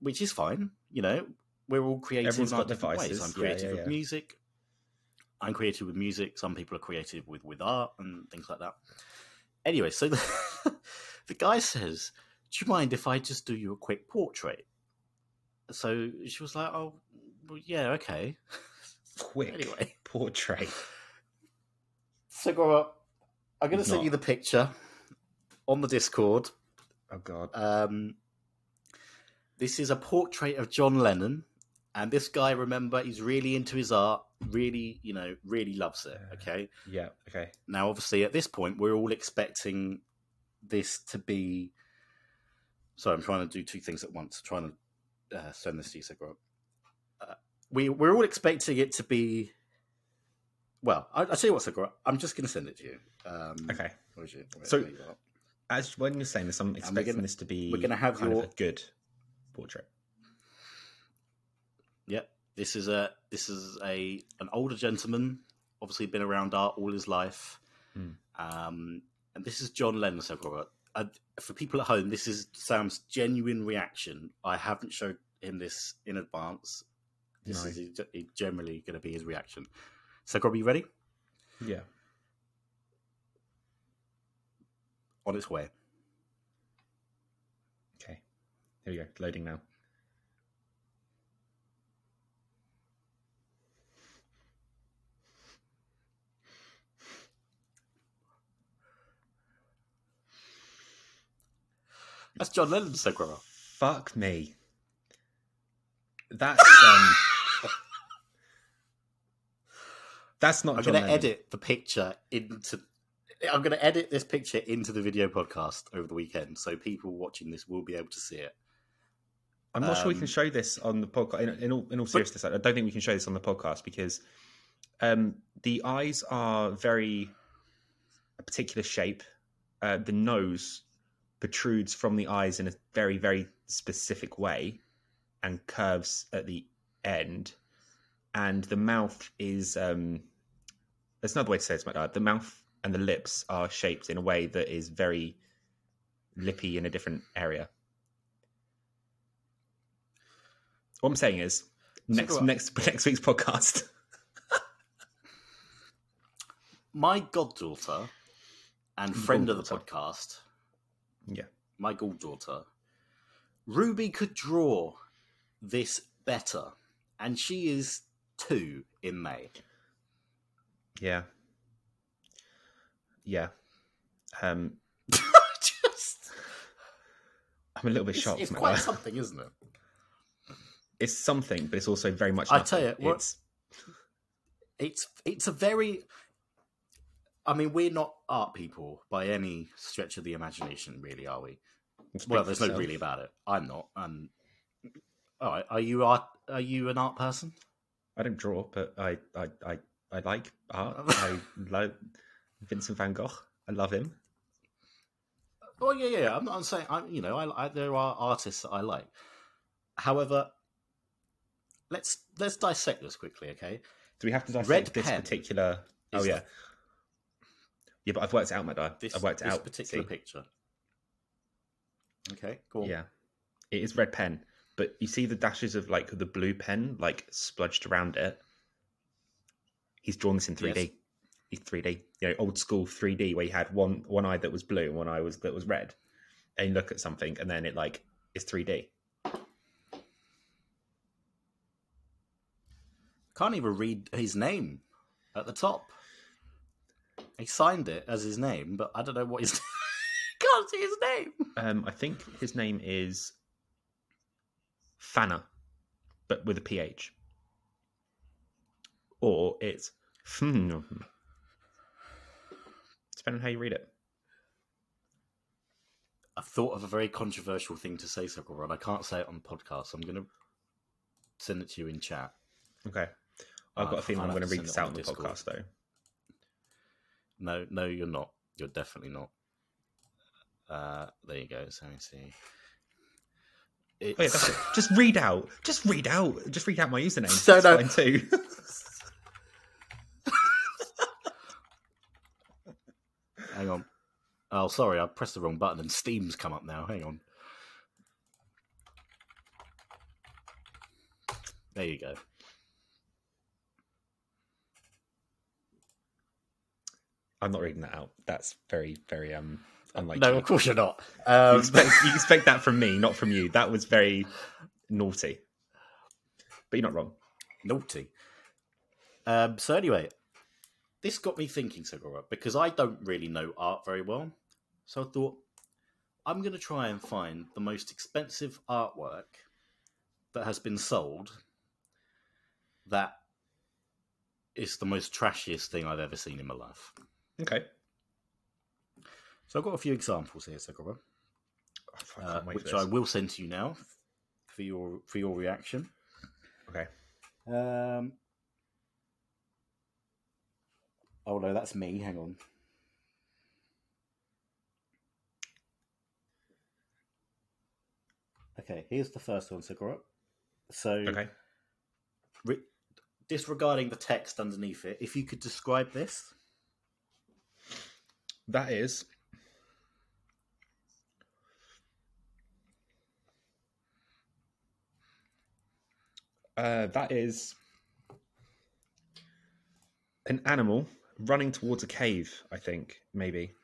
which 0.00 0.22
is 0.22 0.30
fine 0.30 0.70
you 0.92 1.02
know 1.02 1.26
we're 1.68 1.82
all 1.82 1.98
creative 1.98 2.28
Everyone's 2.28 2.52
got 2.52 2.68
different 2.68 2.98
ways. 2.98 3.08
devices. 3.08 3.26
I'm 3.26 3.32
creative 3.32 3.62
yeah, 3.70 3.70
with 3.70 3.80
yeah. 3.80 3.88
music. 3.88 4.34
I'm 5.40 5.52
creative 5.52 5.86
with 5.86 5.96
music. 5.96 6.38
Some 6.38 6.54
people 6.54 6.76
are 6.76 6.80
creative 6.80 7.26
with, 7.26 7.44
with 7.44 7.60
art 7.60 7.92
and 7.98 8.28
things 8.30 8.48
like 8.48 8.58
that. 8.60 8.74
Anyway, 9.64 9.90
so 9.90 10.08
the, 10.64 10.74
the 11.26 11.34
guy 11.34 11.58
says, 11.58 12.12
"Do 12.50 12.64
you 12.64 12.70
mind 12.70 12.92
if 12.92 13.06
I 13.06 13.18
just 13.18 13.46
do 13.46 13.56
you 13.56 13.72
a 13.72 13.76
quick 13.76 14.08
portrait?" 14.08 14.66
So 15.70 16.10
she 16.26 16.42
was 16.42 16.54
like, 16.54 16.72
"Oh, 16.72 16.94
well, 17.48 17.58
yeah, 17.64 17.90
okay." 17.92 18.36
Quick 19.18 19.54
Anyway, 19.54 19.94
portrait. 20.04 20.68
so 22.28 22.52
go 22.52 22.72
up. 22.72 23.00
I'm 23.62 23.70
going 23.70 23.82
to 23.82 23.88
send 23.88 24.04
you 24.04 24.10
the 24.10 24.18
picture 24.18 24.68
on 25.66 25.80
the 25.80 25.88
Discord. 25.88 26.50
Oh 27.12 27.18
god. 27.18 27.50
Um, 27.54 28.14
this 29.58 29.78
is 29.78 29.90
a 29.90 29.96
portrait 29.96 30.56
of 30.56 30.70
John 30.70 30.98
Lennon, 30.98 31.44
and 31.94 32.10
this 32.10 32.28
guy, 32.28 32.50
remember, 32.52 33.02
he's 33.02 33.20
really 33.22 33.54
into 33.56 33.76
his 33.76 33.92
art. 33.92 34.22
Really, 34.50 35.00
you 35.02 35.14
know, 35.14 35.36
really 35.46 35.74
loves 35.74 36.04
it. 36.06 36.20
Okay. 36.34 36.68
yeah. 36.90 37.08
Okay. 37.28 37.50
Now, 37.66 37.88
obviously, 37.88 38.24
at 38.24 38.32
this 38.32 38.46
point, 38.46 38.78
we're 38.78 38.92
all 38.94 39.12
expecting 39.12 40.00
this 40.62 40.98
to 41.10 41.18
be. 41.18 41.72
Sorry, 42.96 43.14
I'm 43.16 43.22
trying 43.22 43.48
to 43.48 43.52
do 43.52 43.62
two 43.62 43.80
things 43.80 44.04
at 44.04 44.12
once. 44.12 44.42
trying 44.42 44.72
to 45.30 45.38
uh, 45.38 45.52
send 45.52 45.78
this 45.78 45.92
to 45.92 45.98
you. 45.98 46.36
Uh, 47.20 47.34
we 47.70 47.88
we're 47.88 48.14
all 48.14 48.24
expecting 48.24 48.76
it 48.78 48.92
to 48.94 49.02
be. 49.04 49.52
Well, 50.82 51.08
I, 51.14 51.22
I'll 51.22 51.26
tell 51.36 51.48
you 51.48 51.54
what, 51.54 51.62
Segro. 51.62 51.90
I'm 52.04 52.18
just 52.18 52.36
going 52.36 52.44
to 52.44 52.50
send 52.50 52.68
it 52.68 52.76
to 52.78 52.84
you. 52.84 52.98
Um, 53.24 53.56
Okay. 53.70 53.90
where 54.14 54.26
is 54.26 54.34
it? 54.34 54.46
Where- 54.54 54.66
So- 54.66 54.80
there 54.80 54.90
you 54.90 54.98
are. 55.08 55.16
As 55.70 55.96
when 55.98 56.14
you're 56.14 56.24
saying 56.24 56.46
this, 56.46 56.60
I'm 56.60 56.76
expecting 56.76 57.14
gonna- 57.14 57.22
this 57.22 57.34
to 57.36 57.44
be 57.44 57.72
we're 57.72 57.80
gonna 57.80 57.96
have 57.96 58.18
kind 58.18 58.32
of 58.32 58.38
your- 58.38 58.44
a 58.44 58.54
good 58.56 58.82
portrait. 59.54 59.88
Yep. 62.06 62.30
This 62.56 62.76
is 62.76 62.88
a 62.88 63.10
this 63.30 63.48
is 63.48 63.78
a 63.84 64.22
an 64.40 64.48
older 64.52 64.76
gentleman, 64.76 65.40
obviously 65.82 66.06
been 66.06 66.22
around 66.22 66.54
art 66.54 66.74
all 66.76 66.92
his 66.92 67.08
life. 67.08 67.58
Hmm. 67.94 68.10
Um, 68.38 69.02
and 69.34 69.44
this 69.44 69.60
is 69.60 69.70
John 69.70 70.00
Lennon. 70.00 70.20
So, 70.20 70.36
Robert, 70.42 70.68
uh, 70.94 71.04
for 71.40 71.54
people 71.54 71.80
at 71.80 71.86
home, 71.86 72.10
this 72.10 72.26
is 72.28 72.48
Sam's 72.52 72.98
genuine 73.00 73.64
reaction. 73.64 74.30
I 74.44 74.56
haven't 74.56 74.92
showed 74.92 75.16
him 75.40 75.58
this 75.58 75.94
in 76.06 76.16
advance. 76.18 76.84
This 77.44 77.64
No. 77.64 77.70
is 78.12 78.26
generally 78.34 78.80
going 78.86 78.94
to 78.94 79.00
be 79.00 79.12
his 79.12 79.24
reaction. 79.24 79.66
So, 80.24 80.38
Rob, 80.40 80.56
you 80.56 80.64
ready? 80.64 80.84
Yeah. 81.60 81.80
On 85.26 85.36
its 85.36 85.50
way. 85.50 85.68
Okay. 88.02 88.20
Here 88.84 88.92
we 88.92 88.96
go. 88.98 89.06
Loading 89.18 89.44
now. 89.44 89.60
That's 102.36 102.50
John 102.50 102.70
Lennon. 102.70 102.94
So, 102.94 103.12
Robert. 103.18 103.38
Fuck 103.78 104.16
me. 104.16 104.54
That's 106.30 106.60
um. 106.84 107.14
that's 110.40 110.64
not. 110.64 110.78
I'm 110.78 110.82
John 110.82 110.92
going 110.94 111.02
to 111.04 111.08
Lennon. 111.08 111.18
edit 111.18 111.50
the 111.50 111.58
picture 111.58 112.14
into. 112.30 112.80
I'm 113.52 113.62
going 113.62 113.76
to 113.76 113.84
edit 113.84 114.10
this 114.10 114.24
picture 114.24 114.58
into 114.58 114.92
the 114.92 115.02
video 115.02 115.28
podcast 115.28 115.84
over 115.94 116.06
the 116.06 116.14
weekend, 116.14 116.58
so 116.58 116.76
people 116.76 117.12
watching 117.12 117.50
this 117.50 117.68
will 117.68 117.82
be 117.82 117.94
able 117.94 118.08
to 118.10 118.20
see 118.20 118.36
it. 118.36 118.54
I'm 119.74 119.82
not 119.82 119.96
sure 119.96 120.06
we 120.06 120.14
Um, 120.14 120.20
can 120.20 120.28
show 120.28 120.50
this 120.50 120.78
on 120.78 121.00
the 121.00 121.06
podcast. 121.06 121.40
In, 121.40 121.48
in 121.64 121.72
all, 121.72 121.86
in 121.90 121.98
all 122.00 122.06
seriousness, 122.06 122.44
I 122.44 122.50
don't 122.50 122.62
think 122.62 122.84
we 122.84 122.92
can 122.92 123.00
show 123.00 123.12
this 123.14 123.26
on 123.26 123.34
the 123.34 123.40
podcast 123.40 123.82
because 123.84 124.20
um, 125.00 125.34
the 125.62 125.82
eyes 125.84 126.22
are 126.30 126.70
very 126.70 127.30
a 128.38 128.42
particular 128.42 128.82
shape. 128.82 129.22
Uh, 129.82 129.96
the 129.96 130.12
nose 130.12 130.82
protrudes 131.40 131.92
from 131.92 132.16
the 132.16 132.28
eyes 132.28 132.60
in 132.60 132.68
a 132.68 132.72
very, 132.94 133.18
very 133.18 133.48
specific 133.66 134.38
way 134.38 134.80
and 135.42 135.66
curves 135.66 136.26
at 136.32 136.46
the 136.46 136.66
end. 137.04 137.54
And 138.34 138.64
the 138.64 138.76
mouth 138.76 139.30
is 139.38 139.76
um, 139.76 140.20
there's 141.20 141.34
another 141.36 141.50
way 141.50 141.58
to 141.58 141.64
say 141.64 141.74
this, 141.74 141.86
Matt. 141.86 142.14
The 142.14 142.20
mouth 142.20 142.62
and 142.84 142.94
the 142.94 142.98
lips 142.98 143.44
are 143.48 143.68
shaped 143.68 144.10
in 144.10 144.18
a 144.18 144.20
way 144.20 144.46
that 144.46 144.72
is 144.72 144.88
very 144.88 145.36
lippy 146.36 146.78
in 146.78 146.86
a 146.86 146.90
different 146.90 147.22
area. 147.34 147.68
What 151.00 151.08
I'm 151.10 151.16
saying 151.16 151.38
is, 151.38 151.64
next 152.08 152.38
go 152.38 152.44
next 152.44 152.76
next 152.86 153.04
week's 153.06 153.20
podcast. 153.20 153.84
My 156.92 157.20
goddaughter 157.20 158.08
and 158.96 159.16
friend 159.16 159.48
of 159.50 159.56
the 159.56 159.64
podcast, 159.64 160.38
Yeah. 161.26 161.44
my 161.78 161.92
goddaughter. 161.92 162.62
Ruby 163.66 164.10
could 164.10 164.34
draw 164.34 164.94
this 165.60 166.02
better, 166.24 166.72
and 167.18 167.36
she 167.36 167.68
is 167.68 168.02
two 168.36 168.84
in 169.02 169.20
May. 169.20 169.50
Yeah. 171.00 171.22
Yeah. 173.24 173.48
Um, 174.42 174.74
Just, 175.10 176.30
I'm 177.76 177.86
a 177.86 177.90
little 177.90 178.04
bit 178.04 178.16
shocked. 178.16 178.40
it's 178.40 178.50
Matt. 178.50 178.58
quite 178.60 178.78
something, 178.78 179.16
isn't 179.16 179.38
it? 179.40 179.48
it's 181.00 181.18
something, 181.18 181.66
but 181.66 181.76
it's 181.76 181.88
also 181.88 182.10
very 182.10 182.32
much. 182.32 182.48
I 182.50 182.60
tell 182.60 182.80
you, 182.80 182.94
what- 182.98 183.16
it's 183.16 183.36
It's 184.78 185.06
it's 185.24 185.46
a 185.46 185.52
very. 185.52 186.00
I 187.46 187.52
mean, 187.54 187.72
we're 187.72 187.90
not 187.90 188.14
art 188.28 188.54
people 188.54 189.02
by 189.10 189.26
any 189.26 189.68
stretch 189.76 190.16
of 190.16 190.24
the 190.24 190.32
imagination, 190.32 191.00
really, 191.02 191.26
are 191.26 191.40
we? 191.42 191.58
speak 192.16 192.30
Well, 192.30 192.44
there's 192.44 192.60
no 192.60 192.66
yourself. 192.66 192.80
really 192.80 192.94
about 192.94 193.18
it. 193.18 193.30
I'm 193.46 193.66
not. 193.66 193.88
Um, 193.96 194.30
all 195.40 195.50
right. 195.50 195.64
Are 195.70 195.80
you 195.80 196.04
art? 196.04 196.24
Are 196.48 196.60
you 196.60 196.88
an 196.88 196.96
art 196.98 197.16
person? 197.16 197.52
I 198.16 198.22
don't 198.22 198.36
draw, 198.36 198.64
but 198.72 198.94
I 198.98 199.18
I 199.36 199.48
I, 199.66 199.78
I 200.12 200.20
like 200.20 200.50
art. 200.70 200.96
I 201.08 201.38
love 201.70 201.92
Vincent 202.68 202.98
Van 202.98 203.12
Gogh. 203.12 203.30
I 203.68 203.72
love 203.72 203.92
him. 203.92 204.14
Oh 205.80 205.92
yeah, 205.92 206.18
yeah. 206.18 206.36
I'm 206.36 206.44
not 206.44 206.56
I'm 206.56 206.62
saying. 206.62 206.86
I, 206.88 207.04
you 207.06 207.20
know, 207.20 207.36
I, 207.36 207.64
I 207.64 207.68
there 207.68 207.94
are 207.94 208.16
artists 208.18 208.62
that 208.62 208.70
I 208.70 208.80
like. 208.80 209.06
However, 209.96 210.50
let's 211.90 212.18
let's 212.38 212.56
dissect 212.56 213.02
this 213.02 213.16
quickly, 213.16 213.50
okay? 213.50 213.80
Do 214.18 214.26
we 214.26 214.32
have 214.32 214.44
to 214.46 214.52
dissect 214.52 214.68
Red 214.68 214.86
this 214.86 215.04
pen 215.04 215.22
particular? 215.22 215.80
Oh 216.12 216.22
yeah, 216.22 216.40
yeah. 218.04 218.12
But 218.12 218.22
I've 218.22 218.32
worked 218.32 218.50
it 218.50 218.54
out, 218.54 218.64
my 218.64 218.74
guy. 218.74 218.92
This, 219.00 219.14
I've 219.14 219.22
worked 219.22 219.40
it 219.40 219.44
this 219.44 219.54
out. 219.54 219.64
particular 219.64 220.04
see? 220.04 220.08
picture. 220.08 220.44
Okay, 222.32 222.60
cool. 222.72 222.86
Yeah, 222.86 223.02
it 223.70 223.82
is 223.82 223.96
red 223.96 224.12
pen, 224.12 224.44
but 224.76 224.94
you 225.00 225.06
see 225.06 225.26
the 225.26 225.34
dashes 225.34 225.74
of 225.74 225.90
like 225.90 226.16
the 226.16 226.26
blue 226.26 226.54
pen 226.54 226.96
like 226.98 227.26
spludged 227.30 227.86
around 227.86 228.16
it. 228.16 228.40
He's 230.00 230.16
drawn 230.16 230.36
this 230.36 230.48
in 230.48 230.56
3D. 230.56 230.76
Yes. 230.76 230.88
He's 231.50 231.60
3D, 231.60 232.00
you 232.20 232.28
know, 232.28 232.34
old 232.38 232.58
school 232.58 232.86
3D 232.86 233.34
where 233.34 233.44
you 233.44 233.52
had 233.52 233.72
one 233.72 234.02
one 234.06 234.26
eye 234.26 234.38
that 234.38 234.50
was 234.50 234.62
blue 234.62 234.84
and 234.84 234.94
one 234.94 235.08
eye 235.08 235.20
was 235.20 235.38
that 235.38 235.54
was 235.54 235.66
red, 235.66 235.94
and 236.58 236.68
you 236.68 236.74
look 236.74 236.90
at 236.90 237.00
something 237.00 237.36
and 237.40 237.48
then 237.48 237.64
it 237.64 237.74
like 237.74 238.02
is 238.34 238.44
3D. 238.44 238.88
Can't 243.36 243.56
even 243.56 243.76
read 243.76 244.08
his 244.12 244.36
name 244.36 244.80
at 245.34 245.46
the 245.46 245.52
top. 245.52 245.84
He 247.38 247.46
signed 247.46 247.88
it 247.88 248.04
as 248.06 248.22
his 248.22 248.38
name, 248.38 248.76
but 248.76 248.92
I 248.94 249.02
don't 249.02 249.16
know 249.16 249.24
what 249.24 249.40
his. 249.40 249.60
Can't 250.38 250.70
see 250.70 250.80
his 250.80 250.96
name. 251.02 251.32
Um, 251.56 251.84
I 251.86 251.90
think 251.90 252.18
his 252.40 252.54
name 252.54 252.80
is 252.82 253.32
Fana, 255.00 255.42
but 256.28 256.44
with 256.44 256.58
a 256.58 256.60
PH. 256.60 257.12
Or 259.20 259.56
it's. 259.60 259.90
Depending 263.24 263.40
on 263.40 263.42
how 263.42 263.48
you 263.48 263.58
read 263.58 263.72
it. 263.72 263.88
I've 266.36 266.44
thought 266.44 266.74
of 266.74 266.84
a 266.84 266.86
very 266.86 267.08
controversial 267.08 267.74
thing 267.76 267.96
to 267.98 268.06
say, 268.08 268.26
Circle 268.26 268.56
Rod. 268.56 268.70
I 268.72 268.76
can't 268.76 269.04
say 269.04 269.20
it 269.20 269.28
on 269.28 269.34
the 269.34 269.40
podcast. 269.40 269.86
So 269.88 269.96
I'm 269.98 270.02
going 270.02 270.16
to 270.16 270.26
send 271.38 271.62
it 271.62 271.70
to 271.70 271.80
you 271.80 271.86
in 271.88 272.00
chat. 272.00 272.32
Okay. 272.86 273.06
I've 273.76 273.86
Uh, 273.86 273.90
got 273.90 273.98
a 274.00 274.02
feeling 274.02 274.22
I'm 274.24 274.30
going 274.30 274.42
to 274.42 274.48
read 274.48 274.62
this 274.64 274.76
out 274.76 274.88
on 274.88 274.92
the 274.94 274.98
Discord. 275.02 275.18
podcast, 275.30 275.44
though. 275.44 275.62
No, 277.40 277.64
no, 277.70 277.86
you're 277.86 278.06
not. 278.06 278.30
You're 278.56 278.68
definitely 278.68 279.10
not. 279.10 279.30
Uh, 280.68 281.06
there 281.26 281.38
you 281.38 281.48
go. 281.48 281.64
So 281.70 281.86
let 281.86 281.92
me 281.94 281.98
see. 282.00 282.18
Oh, 284.02 284.06
yeah, 284.06 284.14
It's... 284.18 284.32
that's 284.34 284.48
it. 284.50 284.56
Just 284.74 284.90
read 284.90 285.16
out. 285.16 285.48
Just 285.64 285.84
read 285.86 286.06
out. 286.08 286.50
Just 286.50 286.66
read 286.66 286.78
out 286.80 286.90
my 286.90 287.00
username. 287.00 287.30
So 287.30 287.60
no- 287.64 287.82
too. 287.88 288.28
Hang 293.54 293.70
on. 293.70 293.84
Oh, 294.56 294.68
sorry, 294.68 295.00
I 295.00 295.06
pressed 295.06 295.34
the 295.34 295.40
wrong 295.40 295.56
button 295.58 295.80
and 295.80 295.90
Steam's 295.90 296.36
come 296.36 296.52
up 296.52 296.64
now. 296.64 296.86
Hang 296.86 297.02
on. 297.02 297.20
There 301.74 301.84
you 301.84 301.98
go. 301.98 302.14
I'm 307.42 307.50
not 307.50 307.62
reading 307.62 307.82
that 307.82 307.96
out. 307.96 308.10
That's 308.26 308.54
very, 308.70 308.96
very 309.10 309.34
um 309.34 309.58
unlikely. 309.96 310.20
no, 310.20 310.38
of 310.38 310.44
course 310.44 310.64
you're 310.66 310.76
not. 310.76 311.00
you, 311.26 311.32
Um, 311.34 311.58
expect, 311.58 311.90
you 312.04 312.14
expect 312.14 312.44
that 312.44 312.60
from 312.62 312.78
me, 312.78 312.96
not 312.96 313.16
from 313.16 313.32
you. 313.32 313.48
That 313.50 313.72
was 313.72 313.86
very 313.86 314.24
naughty. 314.88 315.38
But 316.70 316.76
you're 316.78 316.82
not 316.88 316.94
wrong. 316.94 317.12
naughty. 317.64 318.08
Um, 319.26 319.58
so 319.58 319.74
anyway, 319.74 320.10
this 321.02 321.18
got 321.18 321.36
me 321.38 321.48
thinking, 321.48 321.84
Segura, 321.84 322.22
because 322.30 322.54
I 322.54 322.68
don't 322.68 322.98
really 323.04 323.28
know 323.28 323.52
art 323.58 323.84
very 323.84 324.00
well. 324.02 324.30
So 324.86 325.02
I 325.02 325.04
thought 325.04 325.36
I'm 326.26 326.40
going 326.40 326.52
to 326.52 326.58
try 326.58 326.88
and 326.88 327.00
find 327.00 327.46
the 327.54 327.60
most 327.60 327.90
expensive 327.90 328.58
artwork 328.68 329.24
that 330.34 330.44
has 330.44 330.58
been 330.58 330.78
sold 330.78 331.30
that 332.86 333.14
is 334.54 334.76
the 334.76 334.86
most 334.86 335.12
trashiest 335.12 335.70
thing 335.70 335.86
I've 335.86 335.98
ever 335.98 336.16
seen 336.16 336.38
in 336.38 336.46
my 336.46 336.54
life. 336.54 336.92
Okay. 337.40 337.64
So 339.48 339.58
I've 339.58 339.64
got 339.64 339.74
a 339.74 339.78
few 339.78 339.92
examples 339.92 340.46
here, 340.46 340.58
Segura, 340.58 340.96
I 342.20 342.22
uh, 342.22 342.42
which 342.42 342.72
I 342.72 342.84
will 342.84 343.06
send 343.06 343.30
to 343.30 343.42
you 343.42 343.48
now 343.48 343.76
for 344.46 344.62
your 344.62 345.00
for 345.06 345.18
your 345.18 345.36
reaction. 345.36 345.88
Okay. 346.68 346.86
Um. 347.46 348.12
Oh 351.26 351.38
no, 351.38 351.54
that's 351.54 351.74
me. 351.74 351.98
Hang 351.98 352.18
on. 352.18 352.36
Okay, 358.60 358.86
here's 358.88 359.10
the 359.10 359.18
first 359.18 359.50
one. 359.50 359.62
So, 359.62 360.90
Okay. 361.08 361.28
re- 362.44 362.62
disregarding 363.28 363.88
the 363.88 363.96
text 363.96 364.40
underneath 364.40 364.84
it, 364.84 364.98
if 365.00 365.16
you 365.16 365.24
could 365.24 365.40
describe 365.40 365.92
this, 365.92 366.34
That 368.48 368.72
is. 368.72 369.04
Uh, 376.56 376.86
that 376.88 377.10
is 377.10 377.54
an 380.26 380.40
animal 380.46 380.86
running 381.18 381.50
towards 381.50 381.82
a 381.82 381.86
cave. 381.86 382.42
I 382.52 382.58
think 382.58 383.00
maybe, 383.12 383.54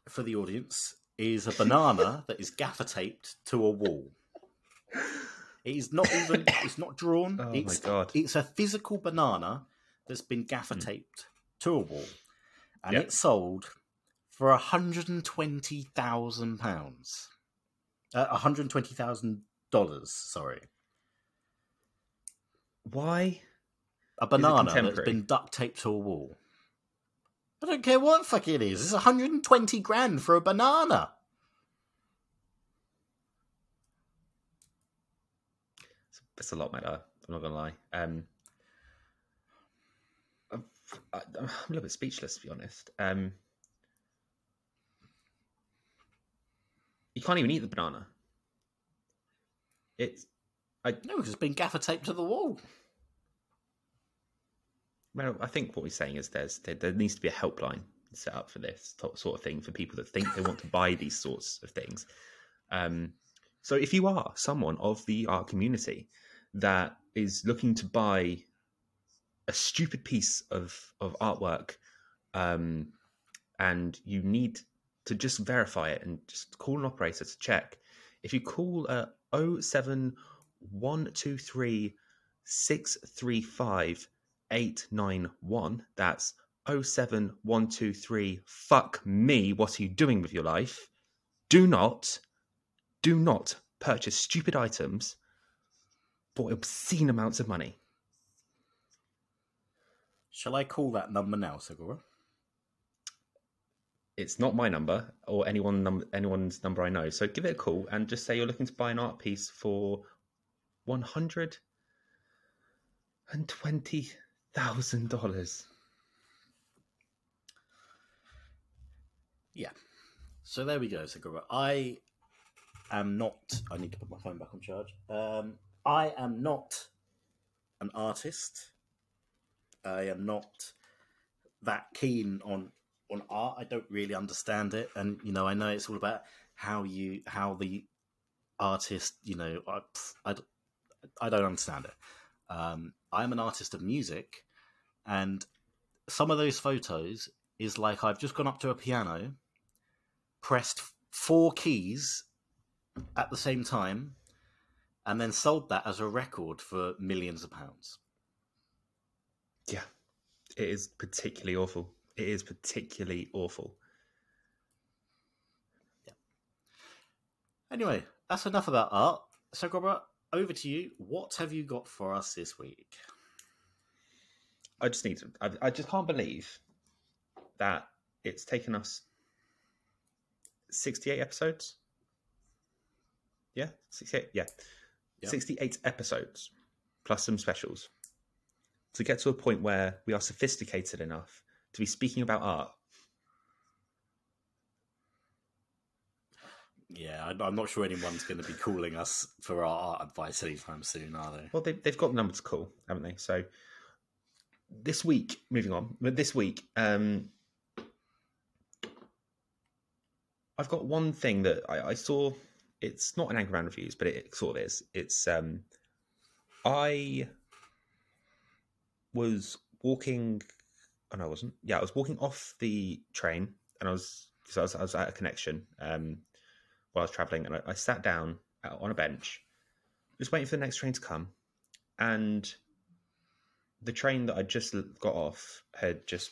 for 0.08 0.24
the 0.24 0.38
audience 0.38 0.96
is 1.18 1.46
a 1.46 1.52
banana 1.52 2.24
that 2.28 2.40
is 2.40 2.52
gaffer 2.52 2.86
taped 2.86 3.36
to 3.48 3.66
a 3.66 3.70
wall. 3.70 4.14
It 5.66 5.76
is 5.76 5.92
not 5.92 6.10
even 6.16 6.46
it's 6.64 6.78
not 6.78 6.96
drawn. 6.96 7.38
Oh 7.42 7.50
my 7.50 7.58
it's, 7.58 7.80
God. 7.82 8.12
It's 8.14 8.38
a 8.38 8.44
physical 8.44 8.98
banana 8.98 9.66
that's 10.08 10.22
been 10.22 10.46
gaffer 10.46 10.76
Hmm. 10.76 10.80
taped 10.80 11.26
to 11.60 11.72
a 11.76 11.80
wall. 11.80 12.06
And 12.82 12.94
Yep. 12.94 13.04
it 13.04 13.12
sold 13.12 13.72
for 14.32 14.56
hundred 14.56 15.10
and 15.10 15.22
twenty 15.26 15.82
thousand 15.82 16.60
pounds. 16.60 17.28
Uh, 18.16 18.38
hundred 18.38 18.70
twenty 18.70 18.96
thousand 18.96 19.42
dollars, 19.70 20.14
sorry. 20.14 20.62
Why? 22.84 23.42
A 24.20 24.28
banana 24.28 24.64
that's 24.82 25.02
been 25.02 25.26
duct 25.26 25.52
taped 25.54 25.80
to 25.82 25.90
a 25.90 25.98
wall. 25.98 26.38
I 27.64 27.66
don't 27.66 27.82
care 27.82 28.00
what 28.00 28.20
the 28.20 28.26
fuck 28.26 28.48
it 28.50 28.62
is. 28.62 28.82
It's 28.84 28.92
120 28.92 29.80
grand 29.80 30.22
for 30.22 30.36
a 30.36 30.42
banana. 30.42 31.12
It's 36.38 36.52
a 36.52 36.58
lot, 36.58 36.74
mate. 36.74 36.84
I'm 36.86 37.00
not 37.30 37.42
gonna 37.42 37.54
lie. 37.54 37.72
Um, 37.94 38.26
I'm, 40.52 40.66
I- 41.14 41.22
I'm 41.40 41.46
a 41.46 41.52
little 41.70 41.84
bit 41.84 41.92
speechless, 41.92 42.36
to 42.36 42.42
be 42.42 42.50
honest. 42.50 42.90
Um, 43.00 43.32
you 47.16 47.22
can't 47.22 47.40
even 47.40 47.50
eat 47.52 47.60
the 47.60 47.68
banana. 47.68 48.08
It's 49.98 50.26
No, 50.84 50.92
because 50.92 51.28
it's 51.30 51.36
been 51.36 51.54
gaffer 51.54 51.80
taped 51.80 52.06
to 52.08 52.14
the 52.14 52.24
wall. 52.24 52.60
Well, 55.16 55.36
I 55.40 55.48
think 55.48 55.76
what 55.76 55.84
we're 55.84 55.90
saying 55.90 56.16
is 56.16 56.30
there's 56.30 56.60
there, 56.60 56.92
needs 56.92 57.16
to 57.16 57.22
be 57.22 57.28
a 57.28 57.32
helpline 57.32 57.82
set 58.14 58.36
up 58.36 58.50
for 58.50 58.60
this 58.60 58.96
sort 59.16 59.36
of 59.36 59.44
thing 59.44 59.62
for 59.62 59.72
people 59.72 59.96
that 59.98 60.08
think 60.08 60.34
they 60.34 60.42
want 60.42 60.60
to 60.60 60.68
buy 60.68 60.96
these 60.96 61.20
sorts 61.20 61.60
of 61.64 61.72
things. 61.72 62.06
Um, 62.72 63.14
so 63.62 63.76
if 63.76 63.94
you 63.94 64.08
are 64.08 64.32
someone 64.36 64.78
of 64.78 65.06
the 65.06 65.28
art 65.28 65.48
community 65.48 66.08
that 66.56 66.98
is 67.16 67.44
looking 67.46 67.76
to 67.76 67.86
buy 67.86 68.38
a 69.48 69.54
stupid 69.54 70.04
piece 70.04 70.42
of 70.52 70.94
of 71.00 71.16
artwork, 71.22 71.78
um, 72.34 72.88
and 73.60 74.00
you 74.06 74.22
need 74.24 74.60
to 75.06 75.16
just 75.16 75.40
verify 75.40 75.90
it 75.90 76.04
and 76.04 76.20
just 76.28 76.58
call 76.58 76.80
an 76.80 76.86
operator 76.86 77.26
to 77.26 77.40
check. 77.40 77.78
If 78.24 78.34
you 78.34 78.42
call 78.42 78.88
uh, 78.90 79.06
07123 79.34 81.96
635 82.46 84.08
891, 84.54 85.84
that's 85.96 86.36
07123 86.68 88.40
fuck 88.46 89.06
me, 89.06 89.52
what 89.52 89.80
are 89.80 89.84
you 89.84 89.90
doing 89.90 90.22
with 90.22 90.32
your 90.32 90.44
life? 90.44 90.88
Do 91.50 91.68
not, 91.68 92.20
do 93.02 93.20
not 93.20 93.56
purchase 93.80 94.16
stupid 94.16 94.56
items 94.56 95.16
for 96.36 96.52
obscene 96.52 97.10
amounts 97.10 97.40
of 97.40 97.48
money. 97.48 97.80
Shall 100.30 100.56
I 100.56 100.64
call 100.64 100.92
that 100.94 101.12
number 101.12 101.36
now, 101.36 101.58
Segura? 101.58 101.98
It's 104.16 104.40
not 104.40 104.56
my 104.56 104.70
number 104.70 105.12
or 105.28 105.48
anyone 105.48 105.84
num- 105.84 106.06
anyone's 106.14 106.64
number 106.64 106.84
I 106.84 106.90
know. 106.90 107.10
So 107.10 107.28
give 107.28 107.46
it 107.46 107.52
a 107.52 107.56
call 107.56 107.88
and 107.92 108.08
just 108.08 108.26
say 108.26 108.38
you're 108.38 108.46
looking 108.46 108.68
to 108.68 108.74
buy 108.74 108.92
an 108.92 109.00
art 109.00 109.20
piece 109.20 109.50
for 109.50 110.04
one 110.86 111.02
hundred 111.02 111.58
and 113.32 113.48
twenty 113.48 114.12
thousand 114.54 115.10
dollars. 115.10 115.66
Yeah. 119.54 119.70
So 120.44 120.66
there 120.66 120.80
we 120.80 120.88
go, 120.90 121.06
Segura. 121.06 121.44
I 121.50 121.98
am 122.92 123.18
not. 123.18 123.62
I 123.72 123.78
need 123.78 123.92
to 123.92 123.98
put 123.98 124.10
my 124.10 124.18
phone 124.18 124.38
back 124.38 124.50
on 124.54 124.62
charge. 124.62 124.94
Um, 125.10 125.56
I 125.86 126.14
am 126.18 126.42
not 126.42 126.88
an 127.82 127.90
artist. 127.94 128.72
I 129.86 130.04
am 130.04 130.26
not 130.26 130.48
that 131.64 131.88
keen 131.94 132.42
on 132.46 132.72
on 133.12 133.22
art. 133.30 133.58
I 133.60 133.64
don't 133.64 133.86
really 133.90 134.16
understand 134.16 134.74
it, 134.74 134.90
and 134.96 135.20
you 135.24 135.32
know, 135.32 135.48
I 135.48 135.54
know 135.54 135.70
it's 135.70 135.90
all 135.90 135.98
about 135.98 136.22
how 136.56 136.84
you 136.84 137.22
how 137.28 137.56
the 137.56 137.86
artist. 138.60 139.16
You 139.24 139.36
know, 139.36 139.62
I 139.68 139.80
I, 140.26 140.36
I 141.22 141.30
don't 141.30 141.46
understand 141.46 141.86
it. 141.86 142.54
Um, 142.54 142.94
I'm 143.14 143.32
an 143.32 143.40
artist 143.40 143.74
of 143.74 143.82
music, 143.82 144.44
and 145.06 145.46
some 146.10 146.32
of 146.32 146.38
those 146.38 146.60
photos 146.60 147.30
is 147.60 147.78
like 147.78 148.04
I've 148.04 148.20
just 148.20 148.36
gone 148.36 148.48
up 148.48 148.60
to 148.60 148.70
a 148.70 148.76
piano, 148.76 149.34
pressed 150.42 150.82
four 151.12 151.52
keys 151.52 152.24
at 153.16 153.30
the 153.30 153.38
same 153.38 153.64
time, 153.64 154.16
and 155.06 155.20
then 155.20 155.32
sold 155.32 155.70
that 155.70 155.86
as 155.86 156.00
a 156.00 156.08
record 156.08 156.62
for 156.62 156.94
millions 157.00 157.44
of 157.44 157.52
pounds. 157.52 158.00
Yeah, 159.68 159.84
it 160.58 160.70
is 160.70 160.88
particularly 160.88 161.56
awful. 161.56 161.90
It 162.16 162.28
is 162.28 162.44
particularly 162.44 163.30
awful. 163.34 163.76
Yeah. 166.06 166.14
Anyway, 167.72 168.04
that's 168.30 168.46
enough 168.46 168.68
about 168.68 168.90
art. 168.92 169.22
So, 169.54 169.68
Robert, 169.68 170.02
over 170.34 170.52
to 170.52 170.70
you. 170.70 170.92
What 170.98 171.34
have 171.36 171.54
you 171.54 171.64
got 171.64 171.88
for 171.88 172.14
us 172.14 172.34
this 172.34 172.58
week? 172.60 172.88
I 174.82 174.90
just 174.90 175.06
need 175.06 175.18
to. 175.20 175.32
I, 175.40 175.50
I 175.62 175.70
just 175.70 175.88
can't 175.88 176.08
believe 176.08 176.60
that 177.60 177.88
it's 178.24 178.44
taken 178.44 178.76
us 178.76 179.04
sixty-eight 180.72 181.20
episodes. 181.20 181.76
Yeah, 183.56 183.70
sixty-eight. 183.90 184.30
Yeah, 184.34 184.46
Yeah. 185.22 185.30
sixty-eight 185.30 185.78
episodes 185.86 186.52
plus 187.06 187.24
some 187.24 187.38
specials 187.38 187.90
to 188.94 189.04
get 189.04 189.20
to 189.20 189.30
a 189.30 189.34
point 189.34 189.62
where 189.62 190.00
we 190.06 190.14
are 190.14 190.22
sophisticated 190.22 191.02
enough 191.02 191.42
to 191.74 191.80
be 191.82 191.86
speaking 191.86 192.24
about 192.24 192.42
art. 192.42 192.72
Yeah, 196.96 197.34
I'm 197.40 197.56
not 197.56 197.70
sure 197.70 197.84
anyone's 197.84 198.24
going 198.24 198.42
to 198.42 198.48
be 198.48 198.54
calling 198.54 198.96
us 198.96 199.28
for 199.42 199.66
our 199.66 199.96
art 199.96 200.04
advice 200.04 200.44
anytime 200.44 200.84
soon, 200.84 201.16
are 201.16 201.36
they? 201.36 201.50
Well, 201.52 201.64
they, 201.64 201.72
they've 201.72 201.98
got 201.98 202.10
the 202.10 202.14
number 202.14 202.34
to 202.34 202.42
call, 202.42 202.70
haven't 202.88 203.04
they? 203.04 203.16
So 203.18 203.44
this 204.84 205.04
week, 205.04 205.42
moving 205.50 205.72
on, 205.72 205.98
but 206.00 206.16
this 206.16 206.36
week, 206.36 206.64
um, 206.76 207.30
I've 210.58 210.70
got 210.70 210.86
one 210.86 211.14
thing 211.14 211.44
that 211.44 211.64
I, 211.68 211.82
I 211.90 211.94
saw. 211.96 212.32
It's 212.82 213.18
not 213.18 213.32
an 213.32 213.38
Angry 213.38 213.54
Man 213.54 213.66
reviews, 213.66 213.96
but 213.96 214.08
it 214.08 214.36
sort 214.36 214.58
of 214.58 214.64
is. 214.64 214.84
It's 214.94 215.28
um, 215.28 215.62
I 216.64 217.28
was 219.16 219.58
walking. 219.82 220.44
Oh 221.12 221.18
no, 221.18 221.26
I 221.26 221.28
wasn't. 221.28 221.54
Yeah, 221.64 221.80
I 221.80 221.82
was 221.82 221.96
walking 221.96 222.20
off 222.20 222.54
the 222.60 223.02
train, 223.14 223.48
and 223.80 223.90
I 223.90 223.92
was 223.92 224.28
because 224.44 224.58
I 224.58 224.62
was, 224.62 224.76
I 224.76 224.82
was 224.82 224.96
at 224.96 225.10
a 225.10 225.14
connection. 225.14 225.66
Um, 225.80 226.18
while 226.94 227.02
I 227.02 227.06
was 227.06 227.12
traveling, 227.12 227.46
and 227.46 227.56
I, 227.56 227.62
I 227.68 227.74
sat 227.74 228.02
down 228.02 228.38
on 228.64 228.92
a 228.92 228.96
bench, 228.96 229.42
just 230.20 230.32
waiting 230.32 230.48
for 230.48 230.56
the 230.56 230.62
next 230.62 230.78
train 230.78 230.94
to 230.94 231.02
come, 231.02 231.30
and 232.00 232.54
the 233.82 233.92
train 233.92 234.26
that 234.28 234.38
I 234.38 234.44
just 234.44 234.74
got 235.00 235.14
off 235.14 235.64
had 235.76 236.08
just 236.08 236.32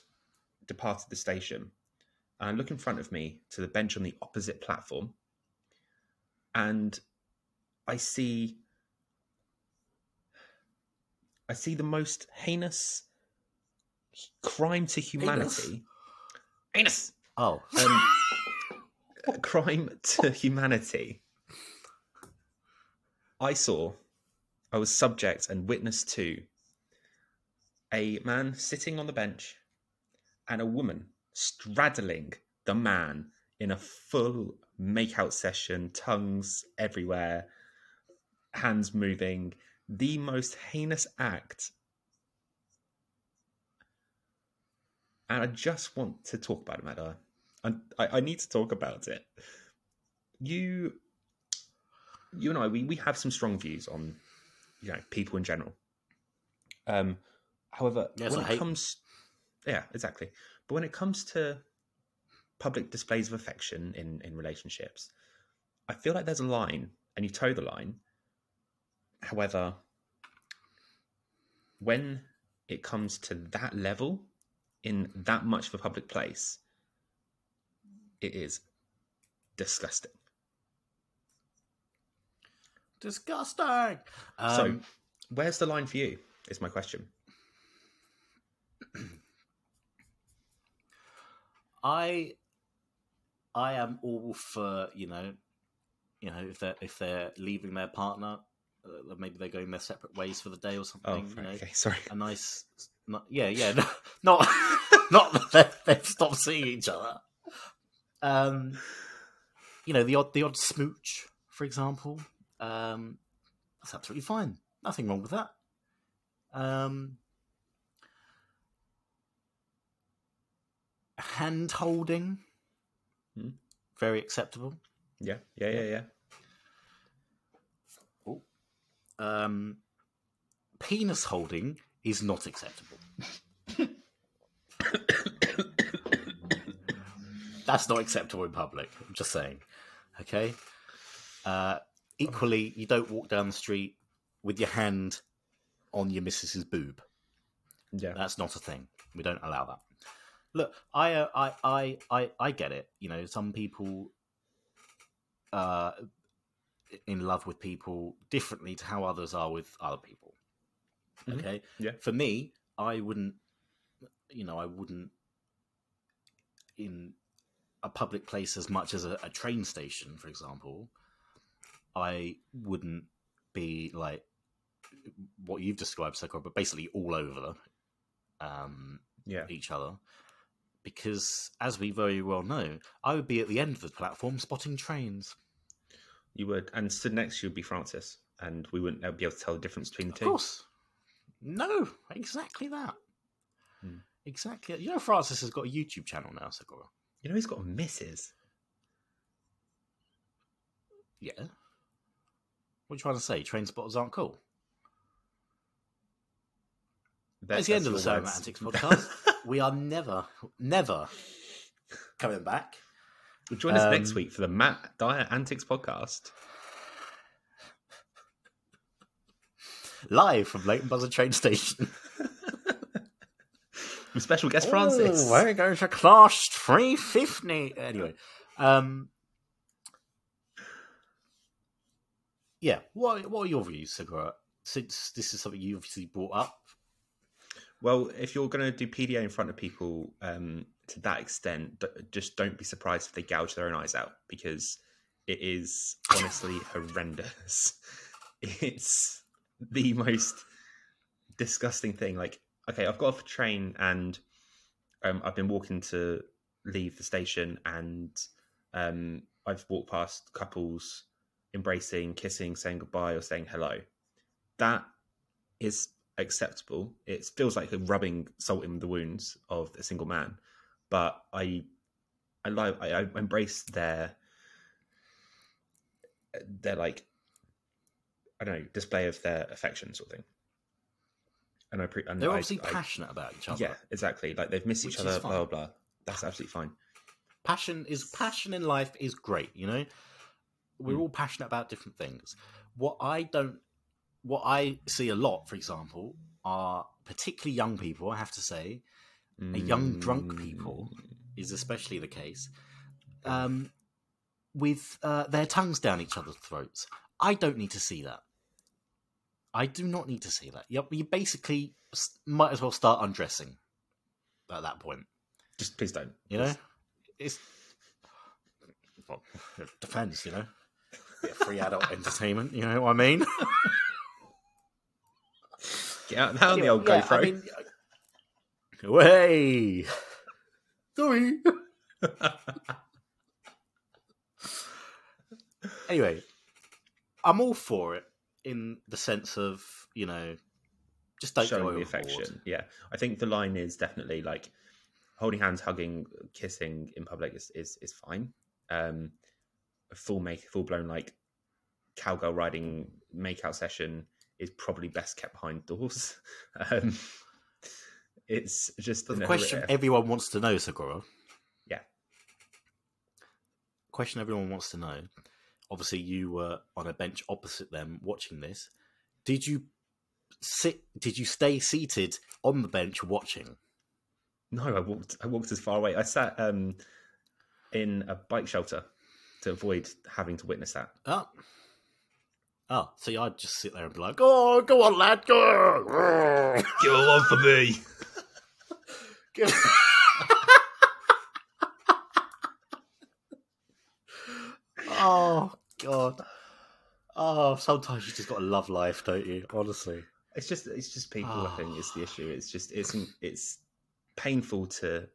departed 0.67 1.09
the 1.09 1.15
station. 1.15 1.71
And 2.39 2.49
I 2.49 2.53
look 2.53 2.71
in 2.71 2.77
front 2.77 2.99
of 2.99 3.11
me 3.11 3.41
to 3.51 3.61
the 3.61 3.67
bench 3.67 3.97
on 3.97 4.03
the 4.03 4.15
opposite 4.21 4.61
platform, 4.61 5.13
and 6.55 6.97
I 7.87 7.97
see 7.97 8.57
I 11.49 11.53
see 11.53 11.75
the 11.75 11.83
most 11.83 12.27
heinous 12.33 13.03
crime 14.41 14.87
to 14.87 15.01
humanity. 15.01 15.83
Heinous. 16.73 17.11
Oh, 17.37 17.61
Um, 17.77 18.03
crime 19.41 19.99
to 20.03 20.31
humanity. 20.31 21.21
I 23.39 23.53
saw, 23.53 23.93
I 24.71 24.77
was 24.77 24.95
subject 24.95 25.49
and 25.49 25.67
witness 25.67 26.03
to 26.15 26.43
a 27.93 28.19
man 28.23 28.55
sitting 28.55 28.99
on 28.99 29.07
the 29.07 29.13
bench 29.13 29.57
and 30.47 30.61
a 30.61 30.65
woman 30.65 31.07
straddling 31.33 32.33
the 32.65 32.75
man 32.75 33.25
in 33.59 33.71
a 33.71 33.77
full 33.77 34.55
makeout 34.79 35.33
session, 35.33 35.91
tongues 35.93 36.65
everywhere, 36.77 37.47
hands 38.53 38.93
moving. 38.93 39.53
The 39.87 40.17
most 40.17 40.55
heinous 40.55 41.07
act. 41.19 41.71
And 45.29 45.43
I 45.43 45.47
just 45.47 45.95
want 45.95 46.23
to 46.25 46.37
talk 46.37 46.61
about 46.61 46.79
it, 46.79 46.85
Madai. 46.85 47.13
I, 47.63 47.73
I, 47.99 48.07
I 48.17 48.19
need 48.19 48.39
to 48.39 48.49
talk 48.49 48.71
about 48.71 49.07
it. 49.07 49.25
You, 50.39 50.93
you 52.37 52.49
and 52.49 52.57
I, 52.57 52.67
we, 52.67 52.83
we 52.83 52.95
have 52.97 53.17
some 53.17 53.31
strong 53.31 53.59
views 53.59 53.87
on, 53.87 54.15
you 54.81 54.91
know, 54.91 54.99
people 55.09 55.37
in 55.37 55.43
general. 55.43 55.73
Um, 56.87 57.17
however, 57.71 58.09
Yes, 58.15 58.31
when 58.31 58.39
I 58.39 58.43
it 58.43 58.47
hate- 58.49 58.59
comes, 58.59 58.97
yeah, 59.67 59.83
exactly. 59.93 60.29
But 60.67 60.75
when 60.75 60.83
it 60.83 60.91
comes 60.91 61.23
to 61.25 61.57
public 62.59 62.91
displays 62.91 63.27
of 63.27 63.33
affection 63.33 63.93
in 63.95 64.21
in 64.23 64.35
relationships, 64.35 65.11
I 65.87 65.93
feel 65.93 66.13
like 66.13 66.25
there's 66.25 66.39
a 66.39 66.45
line, 66.45 66.89
and 67.15 67.25
you 67.25 67.29
toe 67.29 67.53
the 67.53 67.61
line. 67.61 67.95
However, 69.21 69.75
when 71.79 72.21
it 72.67 72.81
comes 72.81 73.17
to 73.19 73.35
that 73.51 73.75
level 73.75 74.23
in 74.83 75.11
that 75.15 75.45
much 75.45 75.67
of 75.67 75.75
a 75.75 75.77
public 75.77 76.07
place, 76.07 76.57
it 78.21 78.35
is 78.35 78.61
disgusting. 79.57 80.11
disgusting. 82.99 83.97
Um, 84.37 84.55
so, 84.55 84.79
where's 85.33 85.57
the 85.57 85.65
line 85.65 85.87
for 85.87 85.97
you? 85.97 86.17
Is 86.49 86.61
my 86.61 86.69
question. 86.69 87.07
I 91.83 92.33
I 93.55 93.73
am 93.73 93.99
all 94.03 94.33
for 94.35 94.89
you 94.95 95.07
know, 95.07 95.33
you 96.19 96.29
know 96.29 96.45
if 96.49 96.59
they're 96.59 96.75
if 96.81 96.97
they're 96.99 97.31
leaving 97.37 97.73
their 97.73 97.87
partner, 97.87 98.37
uh, 98.85 99.15
maybe 99.17 99.37
they're 99.39 99.47
going 99.49 99.71
their 99.71 99.79
separate 99.79 100.15
ways 100.15 100.41
for 100.41 100.49
the 100.49 100.57
day 100.57 100.77
or 100.77 100.81
Oh, 100.81 100.83
something. 100.83 101.33
you 101.35 101.43
know, 101.43 101.49
okay, 101.49 101.69
sorry. 101.73 101.97
a 102.11 102.15
nice, 102.15 102.65
not, 103.07 103.25
yeah, 103.29 103.47
yeah, 103.47 103.71
no, 103.73 103.83
not 104.23 104.47
not 105.11 105.33
that 105.33 105.51
they've, 105.51 105.75
they've 105.85 106.05
stopped 106.05 106.37
seeing 106.37 106.67
each 106.67 106.87
other. 106.89 107.19
Um, 108.21 108.77
you 109.85 109.93
know 109.93 110.03
the 110.03 110.15
odd 110.15 110.33
the 110.33 110.43
odd 110.43 110.57
smooch, 110.57 111.27
for 111.47 111.63
example. 111.63 112.19
Um, 112.59 113.17
that's 113.81 113.93
absolutely 113.95 114.21
fine. 114.21 114.57
Nothing 114.83 115.07
wrong 115.07 115.21
with 115.21 115.31
that. 115.31 115.51
Um, 116.53 117.17
hand 121.17 121.71
holding, 121.71 122.39
Hmm. 123.35 123.49
very 123.99 124.19
acceptable. 124.19 124.73
Yeah, 125.19 125.37
yeah, 125.55 125.69
yeah, 125.69 125.81
yeah. 125.83 126.01
Um, 129.19 129.77
penis 130.79 131.25
holding 131.25 131.79
is 132.03 132.23
not 132.23 132.47
acceptable. 132.47 132.97
That's 137.71 137.87
not 137.89 137.99
acceptable 137.99 138.43
in 138.43 138.51
public. 138.51 138.89
I'm 139.07 139.13
just 139.13 139.31
saying. 139.31 139.59
Okay. 140.19 140.53
Uh, 141.45 141.77
equally, 142.19 142.73
you 142.75 142.85
don't 142.85 143.09
walk 143.09 143.29
down 143.29 143.47
the 143.47 143.53
street 143.53 143.95
with 144.43 144.59
your 144.59 144.69
hand 144.69 145.21
on 145.93 146.09
your 146.09 146.21
missus's 146.21 146.65
boob. 146.65 147.01
Yeah. 147.93 148.13
That's 148.15 148.37
not 148.37 148.55
a 148.55 148.59
thing. 148.59 148.87
We 149.15 149.23
don't 149.23 149.39
allow 149.41 149.65
that. 149.65 149.79
Look, 150.53 150.73
I, 150.93 151.13
uh, 151.13 151.27
I, 151.33 151.53
I, 151.63 151.97
I, 152.09 152.31
I 152.39 152.51
get 152.51 152.73
it. 152.73 152.89
You 152.99 153.07
know, 153.07 153.25
some 153.25 153.53
people 153.53 154.11
uh, 155.53 155.91
in 157.07 157.21
love 157.21 157.45
with 157.45 157.59
people 157.59 158.17
differently 158.29 158.75
to 158.75 158.85
how 158.85 159.05
others 159.05 159.33
are 159.33 159.49
with 159.49 159.69
other 159.79 159.97
people. 159.97 160.33
Mhm. 161.27 161.39
Okay. 161.39 161.61
Yeah. 161.79 161.91
For 162.01 162.11
me, 162.11 162.53
I 162.77 162.99
wouldn't. 162.99 163.35
You 164.29 164.43
know, 164.43 164.57
I 164.57 164.65
wouldn't 164.65 165.09
in 166.77 167.13
a 167.83 167.89
public 167.89 168.27
place 168.27 168.57
as 168.57 168.69
much 168.69 168.93
as 168.93 169.05
a, 169.05 169.17
a 169.23 169.29
train 169.29 169.63
station, 169.63 170.15
for 170.17 170.27
example. 170.27 170.89
I 171.95 172.35
wouldn't 172.53 173.03
be 173.53 173.91
like 173.93 174.23
what 175.45 175.61
you've 175.61 175.77
described, 175.77 176.15
Sakura, 176.15 176.41
but 176.41 176.55
basically 176.55 176.89
all 176.93 177.13
over 177.15 177.53
um, 178.39 178.99
Yeah. 179.25 179.45
each 179.49 179.71
other. 179.71 179.93
Because, 180.83 181.51
as 181.59 181.79
we 181.79 181.91
very 181.91 182.21
well 182.21 182.41
know, 182.41 182.79
I 183.03 183.13
would 183.13 183.27
be 183.27 183.39
at 183.39 183.47
the 183.47 183.59
end 183.59 183.75
of 183.75 183.81
the 183.81 183.89
platform 183.89 184.39
spotting 184.39 184.75
trains. 184.77 185.35
You 186.33 186.47
would. 186.47 186.71
And 186.73 186.91
stood 186.91 187.13
next 187.13 187.39
to 187.39 187.45
you 187.45 187.49
would 187.49 187.55
be 187.55 187.61
Francis. 187.61 188.17
And 188.39 188.67
we 188.71 188.79
wouldn't 188.79 189.01
be 189.17 189.25
able 189.25 189.35
to 189.35 189.39
tell 189.43 189.53
the 189.53 189.59
difference 189.59 189.89
between 189.89 190.07
the 190.07 190.13
Of 190.13 190.19
two. 190.19 190.25
course. 190.25 190.63
No, 191.41 191.87
exactly 192.15 192.67
that. 192.69 192.95
Hmm. 193.81 193.97
Exactly. 194.25 194.77
You 194.81 194.89
know, 194.91 194.99
Francis 194.99 195.41
has 195.41 195.49
got 195.51 195.65
a 195.67 195.69
YouTube 195.69 196.05
channel 196.05 196.31
now, 196.39 196.49
Sakura. 196.49 196.85
You 197.21 197.29
know, 197.29 197.35
he's 197.35 197.45
got 197.45 197.59
a 197.59 197.63
missus. 197.63 198.33
Yeah. 201.19 201.33
What 202.87 202.95
are 202.95 202.95
you 202.95 202.99
trying 202.99 203.15
to 203.15 203.21
say? 203.21 203.43
Train 203.43 203.65
spotters 203.65 203.95
aren't 203.95 204.11
cool. 204.11 204.39
That's 207.43 207.67
the 207.67 207.73
end 207.75 207.87
of 207.87 207.93
the 207.93 207.99
Sound. 207.99 208.27
Antics 208.27 208.59
podcast. 208.59 209.07
we 209.45 209.59
are 209.59 209.71
never, 209.73 210.25
never 210.59 211.07
coming 212.19 212.43
back. 212.43 212.75
Join 213.57 213.75
us 213.75 213.91
next 213.91 214.11
Um, 214.11 214.15
week 214.15 214.31
for 214.31 214.41
the 214.41 214.47
Matt 214.47 214.91
Dyer 214.97 215.27
Antics 215.29 215.63
podcast. 215.65 216.31
Live 220.09 220.47
from 220.47 220.65
Leighton 220.65 220.87
Buzzard 220.87 221.11
train 221.11 221.31
station. 221.31 221.89
With 224.13 224.23
special 224.23 224.49
guest 224.49 224.69
Francis. 224.69 225.27
Oh, 225.27 225.31
we're 225.31 225.53
going 225.53 225.75
to 225.77 225.87
class 225.87 226.47
350. 226.51 227.73
Anyway, 227.77 228.13
um, 228.57 229.09
yeah. 232.59 232.79
What 232.93 233.29
what 233.29 233.43
are 233.43 233.49
your 233.49 233.63
views, 233.63 233.93
Segura? 233.93 234.33
Since 234.63 235.11
this 235.15 235.33
is 235.33 235.41
something 235.41 235.59
you 235.59 235.77
obviously 235.77 236.05
brought 236.05 236.31
up, 236.35 236.59
Well, 237.81 238.11
if 238.19 238.35
you're 238.35 238.47
going 238.49 238.71
to 238.71 238.77
do 238.77 238.87
PDA 238.87 239.23
in 239.23 239.29
front 239.29 239.49
of 239.49 239.57
people 239.57 240.13
um, 240.21 240.65
to 240.87 240.99
that 241.01 241.19
extent, 241.19 241.79
d- 241.79 241.87
just 242.11 242.35
don't 242.37 242.57
be 242.57 242.63
surprised 242.63 243.07
if 243.07 243.13
they 243.13 243.23
gouge 243.23 243.55
their 243.55 243.67
own 243.67 243.73
eyes 243.73 243.95
out 243.95 244.11
because 244.27 244.77
it 245.25 245.39
is 245.41 245.95
honestly 246.15 246.57
horrendous. 246.73 247.73
It's 248.41 249.23
the 249.71 249.93
most 249.93 250.35
disgusting 251.37 251.93
thing. 251.93 252.15
Like, 252.17 252.39
okay, 252.69 252.85
I've 252.85 252.97
got 252.97 253.07
off 253.07 253.21
a 253.21 253.25
train 253.25 253.75
and 253.79 254.17
um, 255.03 255.21
I've 255.23 255.35
been 255.35 255.47
walking 255.47 255.81
to 255.81 256.21
leave 256.65 256.97
the 256.97 257.03
station, 257.03 257.59
and 257.65 258.11
um, 258.73 259.23
I've 259.45 259.65
walked 259.69 259.91
past 259.91 260.31
couples 260.33 261.03
embracing, 261.53 262.13
kissing, 262.13 262.55
saying 262.55 262.79
goodbye, 262.79 263.13
or 263.13 263.21
saying 263.21 263.47
hello. 263.49 263.79
That 264.59 264.85
is 265.59 265.89
acceptable. 266.17 266.93
It 267.05 267.25
feels 267.35 267.55
like 267.55 267.71
a 267.71 267.79
rubbing 267.79 268.27
salt 268.37 268.63
in 268.63 268.79
the 268.79 268.87
wounds 268.87 269.37
of 269.49 269.71
a 269.77 269.83
single 269.83 270.05
man, 270.05 270.37
but 270.89 271.17
I, 271.33 271.65
I 272.45 272.49
like 272.49 272.81
I, 272.81 272.91
I 272.91 273.07
embrace 273.15 273.63
their 273.63 274.15
their 276.61 276.75
like 276.75 277.03
I 278.39 278.45
don't 278.45 278.59
know 278.59 278.65
display 278.73 279.07
of 279.07 279.21
their 279.21 279.47
affection 279.51 279.93
sort 279.93 280.09
of 280.09 280.15
thing. 280.15 280.23
And 281.71 281.81
I 281.81 281.85
pre- 281.87 282.03
and 282.07 282.21
they're 282.21 282.29
I- 282.29 282.33
obviously 282.33 282.59
I- 282.63 282.69
passionate 282.71 283.09
about 283.11 283.33
each 283.37 283.47
other. 283.49 283.63
yeah, 283.63 283.75
exactly. 283.91 284.33
Like 284.33 284.49
they've 284.49 284.65
missed 284.65 284.85
each 284.85 284.99
other, 284.99 285.19
blah 285.19 285.29
blah 285.29 285.45
blah. 285.45 285.69
That's 286.05 286.23
absolutely 286.23 286.51
fine. 286.51 286.71
Passion 287.43 287.85
is 287.87 288.05
passion 288.05 288.53
in 288.53 288.63
life 288.63 288.91
is 288.99 289.15
great. 289.15 289.49
You 289.55 289.67
know, 289.67 289.85
we're 290.79 290.95
Mm. 290.97 290.99
all 291.01 291.09
passionate 291.09 291.47
about 291.47 291.69
different 291.69 291.97
things. 291.97 292.35
What 292.75 292.97
I 293.01 293.23
don't, 293.23 293.59
what 294.23 294.43
I 294.45 294.79
see 294.87 295.09
a 295.09 295.15
lot, 295.15 295.47
for 295.49 295.55
example, 295.55 296.15
are 296.43 296.85
particularly 297.05 297.55
young 297.55 297.77
people. 297.77 298.11
I 298.11 298.17
have 298.17 298.31
to 298.31 298.41
say, 298.41 298.83
a 299.39 299.57
young 299.57 299.99
drunk 299.99 300.37
people 300.37 300.89
Mm. 300.93 301.15
is 301.37 301.51
especially 301.51 301.97
the 301.99 302.07
case, 302.07 302.49
um, 303.25 303.71
with 304.53 304.99
uh, 305.01 305.23
their 305.27 305.45
tongues 305.47 305.79
down 305.79 306.01
each 306.01 306.17
other's 306.17 306.35
throats. 306.35 306.85
I 307.19 307.33
don't 307.33 307.57
need 307.57 307.71
to 307.71 307.79
see 307.79 308.03
that. 308.03 308.19
I 309.53 309.65
do 309.65 309.83
not 309.83 310.07
need 310.07 310.21
to 310.23 310.31
see 310.31 310.49
that. 310.51 310.65
You, 310.69 310.85
you 310.91 311.03
basically 311.03 311.73
might 312.25 312.53
as 312.53 312.61
well 312.61 312.71
start 312.71 313.03
undressing 313.03 313.57
at 314.51 314.63
that 314.63 314.79
point. 314.79 315.05
Just 315.57 315.77
please 315.77 315.91
don't. 315.91 316.13
You 316.29 316.39
know, 316.39 316.53
it's 317.19 317.37
well, 319.09 319.21
it 319.57 319.69
depends. 319.79 320.25
You 320.25 320.31
know, 320.31 320.45
bit 321.21 321.31
of 321.31 321.37
free 321.37 321.59
adult 321.59 321.91
entertainment. 321.91 322.53
You 322.53 322.61
know 322.61 322.81
what 322.81 322.91
I 322.91 322.93
mean? 322.93 323.25
Get 326.09 326.17
out 326.17 326.39
now 326.39 326.53
on 326.53 326.59
the 326.59 326.69
old 326.69 326.87
yeah, 326.87 327.01
GoPro. 327.01 327.17
I 327.17 327.21
mean, 327.21 327.43
uh, 328.83 328.91
way. 328.91 329.85
Sorry. 330.97 331.39
anyway, 335.89 336.21
I'm 337.23 337.39
all 337.39 337.53
for 337.53 337.95
it 337.95 338.03
in 338.43 338.77
the 338.87 338.97
sense 338.97 339.37
of 339.37 339.63
you 339.93 340.05
know, 340.05 340.35
just 341.19 341.35
don't 341.35 341.47
showing 341.47 341.75
the 341.75 341.81
affection. 341.81 342.41
Yeah, 342.45 342.61
I 342.91 342.97
think 342.97 343.19
the 343.19 343.25
line 343.25 343.55
is 343.55 343.77
definitely 343.77 344.21
like 344.21 344.49
holding 345.15 345.39
hands, 345.39 345.61
hugging, 345.61 346.05
kissing 346.33 346.91
in 346.95 347.05
public 347.05 347.35
is 347.35 347.51
is, 347.55 347.77
is 347.81 347.93
fine. 347.93 348.33
Um, 348.69 349.11
a 349.91 349.95
full 349.95 350.19
make, 350.19 350.49
full 350.49 350.63
blown 350.63 350.87
like 350.87 351.13
cowgirl 351.95 352.33
riding 352.33 352.89
makeout 353.15 353.55
session 353.55 354.05
is 354.39 354.49
probably 354.51 354.87
best 354.87 355.17
kept 355.17 355.33
behind 355.33 355.65
doors. 355.65 356.15
Um, 356.71 356.97
it's 358.27 358.71
just 358.79 359.07
the 359.07 359.25
question 359.25 359.59
horrific- 359.59 359.73
everyone 359.73 360.07
wants 360.07 360.29
to 360.29 360.39
know, 360.39 360.57
Segura. 360.57 361.01
Yeah. 361.67 361.79
Question 363.91 364.21
everyone 364.21 364.49
wants 364.49 364.69
to 364.71 364.77
know. 364.77 365.01
Obviously, 365.71 365.99
you 365.99 366.31
were 366.31 366.59
on 366.75 366.87
a 366.87 366.93
bench 366.93 367.23
opposite 367.29 367.71
them 367.71 368.01
watching 368.03 368.41
this. 368.41 368.69
Did 369.23 369.47
you 369.47 369.63
sit? 370.41 370.83
Did 370.99 371.17
you 371.17 371.23
stay 371.23 371.59
seated 371.59 372.19
on 372.43 372.61
the 372.61 372.67
bench 372.67 373.01
watching? 373.01 373.55
No, 374.51 374.75
I 374.75 374.81
walked. 374.81 375.15
I 375.23 375.27
walked 375.27 375.53
as 375.53 375.61
far 375.61 375.77
away. 375.77 375.95
I 375.95 376.01
sat 376.01 376.37
um, 376.37 376.75
in 377.71 378.03
a 378.09 378.15
bike 378.15 378.49
shelter 378.49 378.83
to 379.43 379.51
avoid 379.51 379.87
having 380.13 380.35
to 380.37 380.45
witness 380.45 380.73
that. 380.73 380.89
Oh. 381.05 381.25
Oh, 382.69 382.89
see, 382.97 383.15
I'd 383.15 383.37
just 383.37 383.55
sit 383.55 383.73
there 383.73 383.85
and 383.85 383.93
be 383.93 384.01
like, 384.01 384.17
"Oh, 384.19 384.61
go 384.61 384.83
on, 384.83 384.97
lad, 384.97 385.25
go!" 385.25 385.85
Go 386.83 386.95
on 386.95 387.23
for 387.25 387.37
me. 387.37 387.79
oh 394.89 395.53
God. 395.83 396.21
Oh, 397.15 397.55
sometimes 397.55 398.07
you 398.07 398.13
just 398.13 398.29
got 398.29 398.39
to 398.39 398.45
love 398.45 398.69
life, 398.69 399.03
don't 399.05 399.25
you? 399.25 399.45
Honestly. 399.53 400.03
It's 400.35 400.47
just 400.47 400.67
it's 400.67 400.93
just 400.93 401.11
people. 401.11 401.45
I 401.45 401.53
think 401.57 401.77
is 401.77 401.91
the 401.93 402.03
issue. 402.03 402.29
It's 402.29 402.49
just 402.49 402.71
it's 402.71 402.95
it's 403.21 403.57
painful 404.15 404.67
to. 404.67 405.07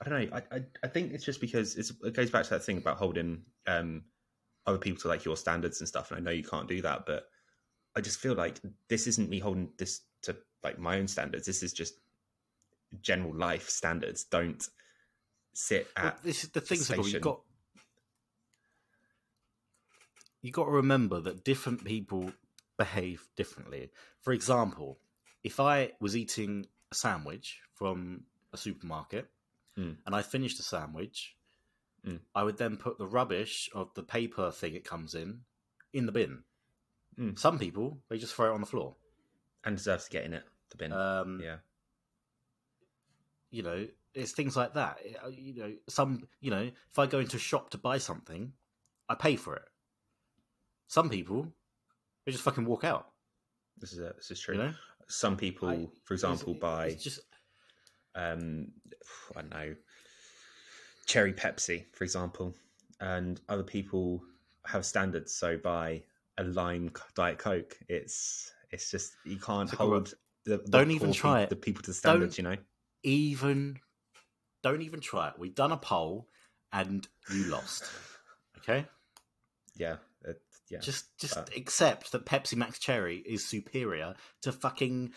I 0.00 0.08
don't 0.08 0.30
know. 0.30 0.36
I, 0.36 0.56
I 0.56 0.60
I 0.84 0.88
think 0.88 1.12
it's 1.12 1.24
just 1.24 1.40
because 1.40 1.76
it's, 1.76 1.92
it 2.02 2.14
goes 2.14 2.30
back 2.30 2.44
to 2.44 2.50
that 2.50 2.64
thing 2.64 2.78
about 2.78 2.96
holding 2.96 3.42
um 3.66 4.02
other 4.66 4.78
people 4.78 5.00
to 5.02 5.08
like 5.08 5.24
your 5.24 5.36
standards 5.36 5.80
and 5.80 5.88
stuff. 5.88 6.10
And 6.10 6.18
I 6.18 6.22
know 6.22 6.30
you 6.30 6.42
can't 6.42 6.68
do 6.68 6.80
that, 6.82 7.04
but 7.06 7.28
I 7.94 8.00
just 8.00 8.18
feel 8.18 8.34
like 8.34 8.60
this 8.88 9.06
isn't 9.06 9.28
me 9.28 9.38
holding 9.38 9.68
this 9.78 10.00
to 10.22 10.36
like 10.64 10.78
my 10.78 10.98
own 10.98 11.06
standards. 11.06 11.46
This 11.46 11.62
is 11.62 11.72
just 11.74 11.94
general 13.02 13.34
life 13.34 13.68
standards. 13.68 14.24
Don't 14.24 14.66
sit 15.52 15.88
Well, 15.96 16.06
at 16.06 16.22
this 16.22 16.44
is 16.44 16.50
the 16.50 16.60
things 16.60 16.86
Sybil, 16.86 17.04
station. 17.04 17.18
you 17.18 17.20
got 17.22 17.40
you 20.46 20.52
got 20.52 20.66
to 20.66 20.70
remember 20.70 21.18
that 21.20 21.42
different 21.44 21.84
people 21.84 22.32
behave 22.78 23.26
differently. 23.36 23.90
For 24.20 24.32
example, 24.32 24.98
if 25.42 25.58
I 25.58 25.92
was 26.00 26.16
eating 26.16 26.66
a 26.92 26.94
sandwich 26.94 27.60
from 27.74 28.24
a 28.52 28.56
supermarket 28.56 29.26
Mm. 29.76 29.96
and 30.06 30.14
I 30.14 30.22
finished 30.22 30.56
the 30.58 30.62
sandwich, 30.62 31.36
Mm. 32.04 32.20
I 32.34 32.44
would 32.44 32.56
then 32.58 32.76
put 32.76 32.98
the 32.98 33.06
rubbish 33.06 33.68
of 33.74 33.92
the 33.94 34.02
paper 34.02 34.50
thing 34.52 34.74
it 34.74 34.84
comes 34.84 35.14
in 35.14 35.44
in 35.92 36.06
the 36.06 36.12
bin. 36.12 36.44
Mm. 37.18 37.38
Some 37.38 37.58
people 37.58 38.02
they 38.08 38.18
just 38.18 38.34
throw 38.34 38.50
it 38.52 38.54
on 38.54 38.60
the 38.60 38.66
floor. 38.74 38.96
and 39.64 39.76
deserves 39.76 40.04
to 40.04 40.10
get 40.10 40.24
in 40.24 40.32
it. 40.32 40.44
The 40.70 40.76
bin. 40.76 40.92
Um, 40.92 41.40
yeah. 41.42 41.58
you 43.50 43.62
know, 43.64 43.88
it's 44.14 44.30
things 44.32 44.56
like 44.56 44.74
that. 44.74 45.00
Uh, 45.24 45.28
You 45.28 45.54
know, 45.54 45.76
some, 45.88 46.28
you 46.40 46.50
know, 46.52 46.70
if 46.90 46.98
I 46.98 47.06
go 47.06 47.18
into 47.18 47.36
a 47.36 47.40
shop 47.40 47.70
to 47.70 47.78
buy 47.78 47.98
something, 47.98 48.52
I 49.08 49.14
pay 49.16 49.34
for 49.36 49.56
it. 49.56 49.68
Some 50.88 51.08
people, 51.10 51.46
they 52.24 52.32
just 52.32 52.44
fucking 52.44 52.64
walk 52.64 52.84
out. 52.84 53.08
This 53.78 53.92
is 53.92 53.98
a, 53.98 54.12
this 54.16 54.30
is 54.30 54.40
true. 54.40 54.54
You 54.56 54.62
know, 54.62 54.74
Some 55.08 55.36
people, 55.36 55.68
I- 55.68 55.88
for 56.04 56.14
example, 56.14 56.50
It's- 56.54 56.60
buy 56.60 56.86
it's 56.88 57.04
just 57.04 57.20
um, 58.14 58.72
I 59.36 59.42
don't 59.42 59.50
know, 59.50 59.74
cherry 61.06 61.32
Pepsi, 61.32 61.84
for 61.92 62.04
example, 62.04 62.54
and 63.00 63.40
other 63.48 63.62
people 63.62 64.22
have 64.64 64.84
standards. 64.86 65.34
So 65.34 65.58
buy 65.58 66.02
a 66.38 66.44
lime 66.44 66.90
Diet 67.14 67.38
Coke. 67.38 67.76
It's 67.88 68.50
it's 68.70 68.90
just 68.90 69.12
you 69.24 69.36
can't 69.38 69.70
hold 69.70 70.14
the, 70.44 70.58
the 70.58 70.70
Don't 70.70 70.90
even 70.90 71.12
try 71.12 71.42
it. 71.42 71.50
the 71.50 71.56
people 71.56 71.82
to 71.82 71.90
the 71.90 71.94
standards. 71.94 72.36
Don't- 72.36 72.44
You 72.50 72.56
know, 72.56 72.62
even. 73.02 73.78
Don't 74.62 74.82
even 74.82 75.00
try 75.00 75.28
it. 75.28 75.34
We've 75.38 75.54
done 75.54 75.70
a 75.72 75.76
poll, 75.76 76.26
and 76.72 77.06
you 77.32 77.44
lost. 77.44 77.84
Okay, 78.58 78.84
yeah, 79.76 79.96
yeah. 80.70 80.78
just 80.80 81.16
just 81.18 81.34
but- 81.34 81.56
accept 81.56 82.12
that 82.12 82.26
Pepsi 82.26 82.56
Max 82.56 82.78
Cherry 82.78 83.18
is 83.26 83.44
superior 83.46 84.14
to 84.42 84.52
fucking 84.52 85.12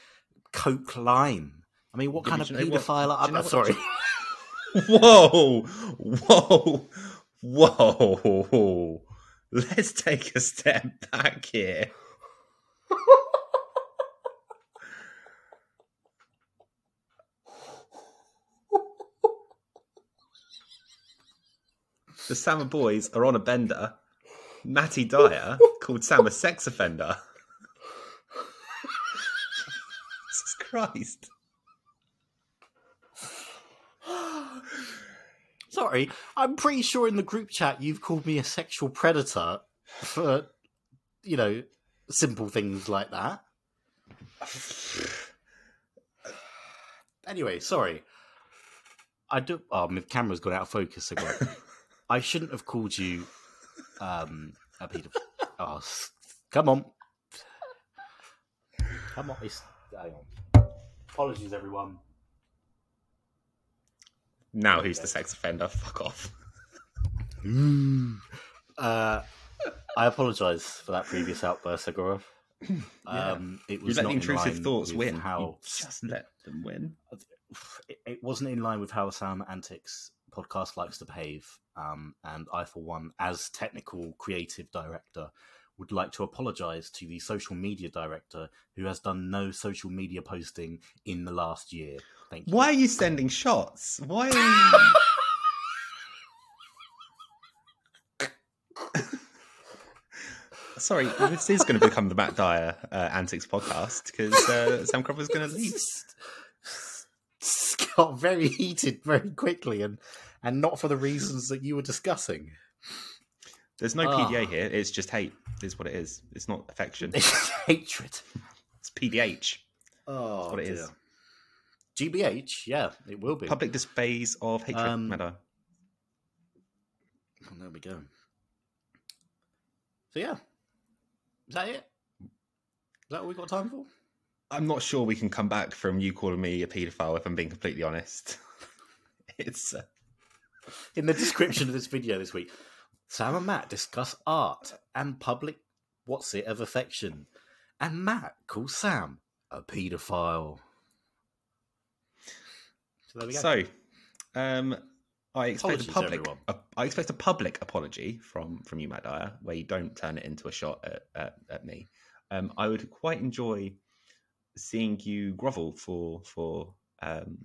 Coke 0.54 0.96
Lime. 0.98 1.64
I 1.94 1.98
mean, 1.98 2.12
what 2.12 2.26
Yeah, 2.26 2.30
kind 2.32 2.42
of 2.42 2.48
do 2.50 2.54
you 2.56 2.60
know 2.66 2.72
what- 2.72 2.82
paedophile? 2.82 3.16
I'm 3.20 3.34
what- 3.34 3.46
sorry. 3.46 3.76
whoa, 4.88 5.62
whoa, 7.42 8.16
whoa! 8.52 9.02
Let's 9.52 9.94
take 9.94 10.36
a 10.36 10.40
step 10.40 10.86
back 11.12 11.46
here. 11.46 11.90
the 22.28 22.36
Summer 22.36 22.66
Boys 22.66 23.10
are 23.10 23.26
on 23.26 23.36
a 23.36 23.40
bender. 23.40 23.94
Matty 24.64 25.06
Dyer 25.06 25.58
called 25.82 26.04
Sam 26.04 26.28
a 26.28 26.32
sex 26.32 26.68
offender. 26.68 27.16
Jesus 30.30 30.56
Christ. 30.60 31.30
Sorry, 35.70 36.10
I'm 36.36 36.56
pretty 36.56 36.82
sure 36.82 37.08
in 37.08 37.16
the 37.16 37.24
group 37.24 37.50
chat 37.50 37.82
you've 37.82 38.02
called 38.02 38.26
me 38.26 38.38
a 38.38 38.44
sexual 38.44 38.90
predator 38.90 39.60
for, 39.86 40.48
you 41.24 41.38
know, 41.38 41.64
simple 42.10 42.50
things 42.50 42.90
like 42.90 43.12
that. 43.12 43.44
Anyway, 47.28 47.60
sorry. 47.60 48.04
I 49.30 49.40
do. 49.40 49.62
Oh, 49.72 49.88
my 49.88 50.02
camera's 50.02 50.40
gone 50.40 50.54
out 50.54 50.64
of 50.64 50.70
focus 50.70 51.12
again. 51.12 51.36
I 52.10 52.20
shouldn't 52.20 52.52
have 52.52 52.66
called 52.66 52.98
you 52.98 53.28
um, 54.00 54.54
a 54.80 54.88
pedophile. 54.88 55.48
Oh, 55.60 55.82
come 56.52 56.70
on, 56.70 56.86
come 59.14 59.30
on. 59.32 59.38
It's, 59.42 59.62
hang 60.00 60.14
on. 60.14 60.66
Apologies, 61.10 61.54
everyone. 61.54 61.98
Now 64.54 64.82
who's 64.82 65.00
the 65.00 65.08
sex 65.08 65.34
offender? 65.34 65.68
Fuck 65.68 66.02
off. 66.02 66.32
Uh, 68.78 69.22
I 69.98 70.06
apologise 70.06 70.64
for 70.66 70.94
that 70.94 71.04
previous 71.06 71.44
outburst, 71.44 71.88
Agorov. 71.88 72.22
Um, 73.08 73.60
it 73.68 73.80
You 73.80 73.86
was 73.88 73.98
let 73.98 74.04
not 74.04 74.10
the 74.10 74.14
in 74.16 74.22
intrusive 74.22 74.54
line 74.56 74.64
thoughts 74.64 74.92
with 74.92 74.98
win. 75.14 75.16
How 75.20 75.40
You 75.40 75.56
just 75.66 76.04
let 76.04 76.28
them 76.46 76.64
win. 76.64 76.94
it, 77.90 77.98
it 78.06 78.24
wasn't 78.24 78.52
in 78.52 78.62
line 78.62 78.80
with 78.80 78.92
how 78.92 79.10
Sound 79.10 79.42
Antics 79.50 80.12
podcast 80.30 80.78
likes 80.78 80.98
to 81.00 81.06
behave. 81.06 81.48
Um, 81.76 82.16
and 82.24 82.48
I, 82.54 82.66
for 82.66 82.84
one, 82.84 83.12
as 83.20 83.50
technical 83.50 84.14
creative 84.18 84.72
director, 84.72 85.32
would 85.80 85.92
like 85.92 86.12
to 86.12 86.24
apologise 86.24 86.90
to 86.92 87.08
the 87.08 87.20
social 87.20 87.56
media 87.56 87.90
director 87.90 88.50
who 88.76 88.86
has 88.86 89.00
done 89.00 89.32
no 89.32 89.52
social 89.52 89.90
media 89.90 90.22
posting 90.22 90.80
in 91.06 91.24
the 91.26 91.32
last 91.32 91.72
year. 91.74 91.98
Thank 92.30 92.48
you. 92.48 92.54
Why 92.54 92.66
are 92.66 92.74
you 92.74 92.88
sending 92.88 93.30
shots? 93.30 94.00
Why 94.06 94.30
are 94.30 94.34
you... 94.34 94.72
Sorry, 100.78 101.06
this 101.06 101.50
is 101.50 101.64
going 101.64 101.78
to 101.80 101.86
become 101.86 102.08
the 102.08 102.16
Matt 102.16 102.36
Dyer 102.38 102.74
uh, 102.92 103.10
Antics 103.12 103.46
podcast 103.46 104.06
because 104.06 104.34
uh, 104.50 104.86
Sam 104.86 105.04
Cropper's 105.04 105.28
going 105.28 105.50
to 105.50 105.54
leave. 105.54 105.74
Got 108.00 108.18
very 108.20 108.48
heated 108.60 109.04
very 109.04 109.32
quickly, 109.32 109.82
and 109.82 109.98
and 110.42 110.62
not 110.62 110.80
for 110.80 110.88
the 110.88 110.96
reasons 110.98 111.50
that 111.50 111.64
you 111.64 111.76
were 111.76 111.82
discussing. 111.82 112.52
There's 113.78 113.96
no 113.96 114.10
Ah. 114.10 114.28
PDA 114.28 114.48
here. 114.48 114.66
It's 114.66 114.92
just 114.92 115.10
hate. 115.10 115.34
Is 115.62 115.78
what 115.78 115.88
it 115.88 115.96
is. 115.96 116.22
It's 116.34 116.48
not 116.48 116.66
affection. 116.70 117.12
It's 117.14 117.50
hatred. 117.68 118.18
It's 118.80 118.90
PDH. 118.92 119.58
Oh, 120.08 120.50
what 120.52 120.60
it 120.60 120.68
is. 120.70 120.80
dear. 120.80 122.10
GBH, 122.10 122.66
yeah, 122.68 122.92
it 123.10 123.20
will 123.20 123.36
be. 123.36 123.46
Public 123.48 123.74
displays 123.74 124.38
of 124.42 124.64
hatred. 124.64 124.86
Um, 124.88 125.10
Matt 125.10 125.20
Dyer. 125.20 125.34
Oh, 127.46 127.56
there 127.60 127.70
we 127.70 127.82
go. 127.82 128.02
So 130.14 130.20
yeah, 130.20 130.38
is 131.50 131.56
that 131.56 131.68
it? 131.68 131.86
Is 132.24 132.30
that 133.12 133.22
all 133.22 133.28
we 133.28 133.36
got 133.36 133.50
time 133.50 133.70
for? 133.70 133.84
I'm 134.52 134.68
not 134.68 134.82
sure 134.82 135.04
we 135.04 135.16
can 135.16 135.30
come 135.30 135.48
back 135.48 135.74
from 135.74 136.00
you 136.00 136.12
calling 136.14 136.42
me 136.42 136.64
a 136.64 136.68
paedophile 136.68 137.18
if 137.18 137.26
I'm 137.26 137.36
being 137.36 137.50
completely 137.50 137.84
honest. 137.84 138.38
It's 139.38 139.74
uh, 139.74 139.84
In 140.98 141.06
the 141.06 141.14
description 141.14 141.70
of 141.70 141.74
this 141.74 141.88
video 141.88 142.20
this 142.20 142.34
week, 142.34 142.52
Sam 143.08 143.36
and 143.36 143.46
Matt 143.46 143.70
discuss 143.70 144.14
art 144.28 144.74
and 144.94 145.18
public 145.18 145.60
what's 146.04 146.34
it 146.34 146.46
of 146.46 146.60
affection, 146.60 147.26
and 147.80 148.04
Matt 148.04 148.34
calls 148.48 148.76
Sam 148.76 149.20
a 149.50 149.62
paedophile. 149.62 150.60
So 153.08 153.20
there 153.20 153.28
we 153.30 153.34
go. 153.34 153.40
so. 153.40 153.64
Um, 154.36 154.76
I 155.34 155.48
expect 155.48 155.84
Apologies, 155.84 155.88
a 155.88 155.92
public. 155.94 156.28
A, 156.50 156.56
I 156.76 156.84
expect 156.84 157.10
a 157.10 157.14
public 157.14 157.60
apology 157.62 158.20
from 158.22 158.62
from 158.64 158.82
you, 158.82 158.90
Matt 158.90 159.04
Dyer, 159.04 159.32
where 159.42 159.56
you 159.56 159.64
don't 159.64 159.96
turn 159.96 160.18
it 160.18 160.26
into 160.26 160.50
a 160.50 160.52
shot 160.52 160.84
at, 160.84 161.04
at, 161.16 161.36
at 161.50 161.66
me. 161.66 161.88
Um, 162.30 162.52
I 162.58 162.68
would 162.68 162.90
quite 162.90 163.22
enjoy 163.22 163.72
seeing 164.60 165.00
you 165.02 165.34
grovel 165.34 165.74
for 165.74 166.22
for 166.26 166.74
um, 167.02 167.38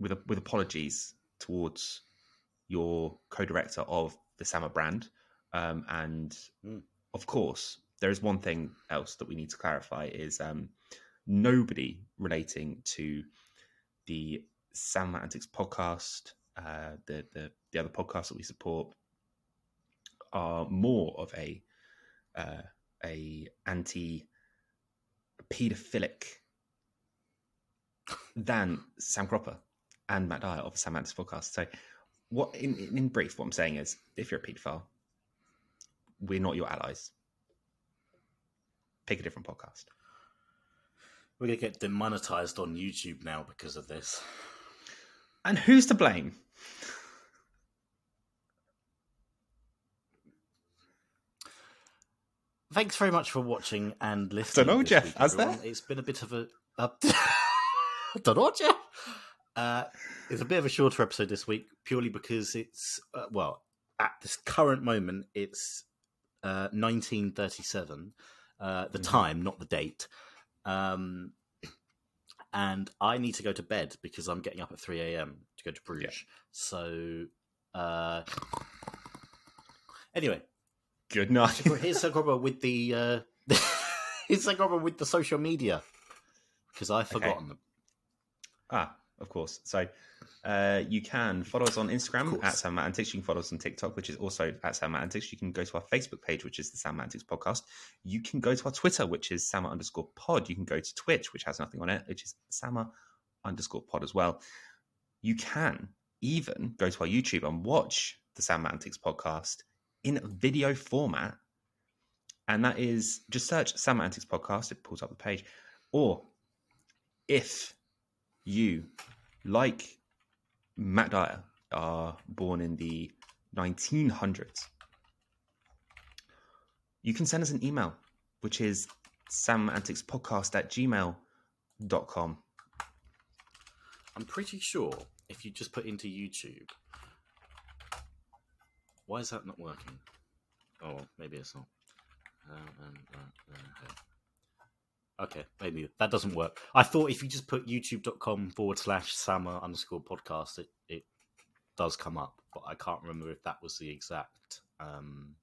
with 0.00 0.12
a, 0.12 0.18
with 0.26 0.38
apologies 0.38 1.14
towards 1.40 2.02
your 2.68 3.18
co-director 3.30 3.82
of 3.82 4.16
the 4.38 4.44
Sama 4.44 4.68
brand, 4.68 5.08
um, 5.52 5.84
and 5.88 6.36
Mm. 6.64 6.82
of 7.14 7.26
course, 7.26 7.80
there 8.00 8.10
is 8.10 8.22
one 8.22 8.38
thing 8.38 8.70
else 8.90 9.16
that 9.16 9.28
we 9.28 9.34
need 9.34 9.50
to 9.50 9.56
clarify: 9.56 10.06
is 10.06 10.40
um, 10.40 10.68
nobody 11.26 12.00
relating 12.18 12.82
to 12.84 13.24
the 14.06 14.42
Sama 14.72 15.18
Antics 15.18 15.46
podcast, 15.46 16.32
uh, 16.56 16.96
the 17.06 17.26
the 17.32 17.50
the 17.72 17.78
other 17.78 17.88
podcasts 17.88 18.28
that 18.28 18.36
we 18.36 18.42
support, 18.42 18.94
are 20.32 20.68
more 20.68 21.14
of 21.18 21.32
a 21.36 21.62
uh, 22.36 22.62
a 23.04 23.48
anti 23.66 24.28
pedophilic 25.52 26.24
than 28.36 28.80
Sam 28.98 29.26
Cropper 29.26 29.56
and 30.08 30.28
Matt 30.28 30.42
Dyer 30.42 30.60
of 30.60 30.72
the 30.72 30.78
Sam 30.78 30.96
Antics 30.96 31.14
podcast. 31.14 31.52
So, 31.52 31.66
what 32.30 32.54
in, 32.54 32.76
in 32.76 33.08
brief, 33.08 33.38
what 33.38 33.46
I'm 33.46 33.52
saying 33.52 33.76
is, 33.76 33.96
if 34.16 34.30
you're 34.30 34.40
a 34.40 34.42
pedophile, 34.42 34.82
we're 36.20 36.40
not 36.40 36.56
your 36.56 36.70
allies. 36.70 37.10
Pick 39.06 39.20
a 39.20 39.22
different 39.22 39.46
podcast. 39.46 39.84
We're 41.38 41.46
gonna 41.46 41.56
get 41.56 41.80
demonetized 41.80 42.58
on 42.58 42.76
YouTube 42.76 43.24
now 43.24 43.44
because 43.48 43.76
of 43.76 43.86
this. 43.88 44.22
And 45.44 45.58
who's 45.58 45.86
to 45.86 45.94
blame? 45.94 46.34
Thanks 52.72 52.96
very 52.96 53.10
much 53.10 53.30
for 53.30 53.40
watching 53.40 53.94
and 54.00 54.32
listening. 54.32 54.66
Dunno, 54.66 54.82
Jeff, 54.82 55.04
week, 55.06 55.14
has 55.16 55.32
everyone. 55.34 55.56
there? 55.58 55.66
It's 55.70 55.80
been 55.80 55.98
a 55.98 56.02
bit 56.02 56.22
of 56.22 56.32
a. 56.32 56.46
a 56.78 56.90
don't 58.22 58.36
know, 58.36 58.52
Jeff. 58.56 58.76
Uh, 59.56 59.84
it's 60.30 60.42
a 60.42 60.44
bit 60.44 60.58
of 60.58 60.66
a 60.66 60.68
shorter 60.68 61.02
episode 61.02 61.28
this 61.30 61.46
week, 61.46 61.66
purely 61.84 62.08
because 62.10 62.54
it's 62.54 63.00
uh, 63.14 63.24
well, 63.30 63.62
at 63.98 64.12
this 64.22 64.36
current 64.36 64.82
moment, 64.82 65.26
it's 65.34 65.84
uh, 66.42 66.68
1937. 66.72 68.12
Uh, 68.60 68.88
the 68.88 68.98
Mhm. 68.98 69.02
time, 69.08 69.42
not 69.42 69.58
the 69.60 69.64
date. 69.64 70.08
Um, 70.64 71.32
and 72.52 72.90
I 73.00 73.18
need 73.18 73.34
to 73.36 73.42
go 73.42 73.52
to 73.52 73.62
bed 73.62 73.94
because 74.02 74.26
I'm 74.28 74.40
getting 74.40 74.60
up 74.60 74.72
at 74.72 74.80
3 74.80 75.00
a.m. 75.00 75.46
to 75.58 75.64
go 75.64 75.70
to 75.70 75.80
Bruges. 75.82 76.24
So, 76.50 77.26
uh, 77.74 78.22
anyway, 80.14 80.42
Good 81.10 81.30
night. 81.30 81.56
here's 81.80 82.02
the 82.02 82.10
problem 82.10 82.42
with 82.42 82.60
the 82.60 82.94
uh, 82.94 83.20
here's 84.28 84.44
the 84.44 84.54
problem 84.54 84.82
with 84.82 84.98
the 84.98 85.06
social 85.06 85.38
media 85.38 85.82
because 86.72 86.90
I've 86.90 87.08
forgotten 87.08 87.48
them. 87.48 87.58
Ah, 88.70 88.94
of 89.18 89.28
course. 89.28 89.60
So 89.64 89.86
uh, 90.44 90.82
you 90.88 91.00
can 91.02 91.42
follow 91.44 91.66
us 91.66 91.78
on 91.78 91.88
Instagram 91.88 92.42
at 92.44 92.54
Sam 92.54 92.78
Antics. 92.78 93.12
You 93.12 93.20
can 93.20 93.24
follow 93.26 93.40
us 93.40 93.52
on 93.52 93.58
TikTok, 93.58 93.96
which 93.96 94.10
is 94.10 94.16
also 94.16 94.54
at 94.62 94.76
Sam 94.76 94.94
Antics. 94.94 95.32
You 95.32 95.38
can 95.38 95.52
go 95.52 95.64
to 95.64 95.74
our 95.74 95.82
Facebook 95.92 96.22
page, 96.22 96.44
which 96.44 96.58
is 96.58 96.70
the 96.70 96.76
Sam 96.76 97.00
Antics 97.00 97.24
podcast. 97.24 97.62
You 98.04 98.20
can 98.22 98.40
go 98.40 98.54
to 98.54 98.64
our 98.66 98.72
Twitter, 98.72 99.06
which 99.06 99.32
is 99.32 99.48
Sama 99.48 99.70
underscore 99.70 100.08
pod. 100.14 100.48
You 100.48 100.54
can 100.54 100.64
go 100.64 100.78
to 100.78 100.94
Twitch, 100.94 101.32
which 101.32 101.44
has 101.44 101.58
nothing 101.58 101.80
on 101.80 101.88
it, 101.88 102.02
which 102.06 102.22
is 102.24 102.34
Sama 102.50 102.90
underscore 103.44 103.82
pod 103.82 104.04
as 104.04 104.14
well. 104.14 104.40
You 105.22 105.36
can 105.36 105.88
even 106.20 106.74
go 106.76 106.90
to 106.90 107.00
our 107.00 107.08
YouTube 107.08 107.46
and 107.46 107.64
watch 107.64 108.20
the 108.36 108.42
Sam 108.42 108.66
Antics 108.66 108.98
podcast 108.98 109.62
in 110.04 110.20
video 110.24 110.74
format. 110.74 111.36
And 112.48 112.64
that 112.64 112.78
is 112.78 113.20
just 113.30 113.46
search 113.46 113.76
Sam 113.76 114.00
Antics 114.00 114.24
podcast, 114.24 114.72
it 114.72 114.82
pulls 114.82 115.02
up 115.02 115.10
the 115.10 115.14
page. 115.14 115.44
Or 115.92 116.22
if 117.26 117.74
you, 118.44 118.84
like 119.44 119.84
Matt 120.76 121.10
Dyer, 121.10 121.42
are 121.72 122.16
born 122.28 122.60
in 122.62 122.76
the 122.76 123.10
1900s, 123.56 124.68
you 127.02 127.12
can 127.12 127.26
send 127.26 127.42
us 127.42 127.50
an 127.50 127.62
email, 127.64 127.94
which 128.40 128.60
is 128.60 128.88
samanticspodcast 129.30 130.54
at 130.54 130.70
gmail.com. 130.70 132.38
I'm 134.16 134.24
pretty 134.24 134.58
sure 134.58 134.92
if 135.28 135.44
you 135.44 135.50
just 135.50 135.72
put 135.72 135.84
into 135.84 136.08
YouTube, 136.08 136.68
why 139.08 139.18
is 139.20 139.30
that 139.30 139.44
not 139.46 139.58
working? 139.58 139.98
Oh, 140.84 141.00
maybe 141.18 141.38
it's 141.38 141.54
not. 141.54 141.64
Okay, 145.20 145.44
maybe 145.60 145.88
that 145.98 146.10
doesn't 146.12 146.34
work. 146.34 146.60
I 146.74 146.84
thought 146.84 147.10
if 147.10 147.22
you 147.22 147.28
just 147.28 147.48
put 147.48 147.66
youtube.com 147.66 148.50
forward 148.50 148.78
slash 148.78 149.14
summer 149.14 149.58
underscore 149.60 150.00
podcast, 150.00 150.58
it, 150.58 150.68
it 150.88 151.04
does 151.76 151.96
come 151.96 152.16
up, 152.16 152.34
but 152.54 152.62
I 152.68 152.74
can't 152.74 153.02
remember 153.02 153.30
if 153.30 153.42
that 153.42 153.56
was 153.60 153.78
the 153.78 153.90
exact 153.90 154.60
um, 154.78 155.34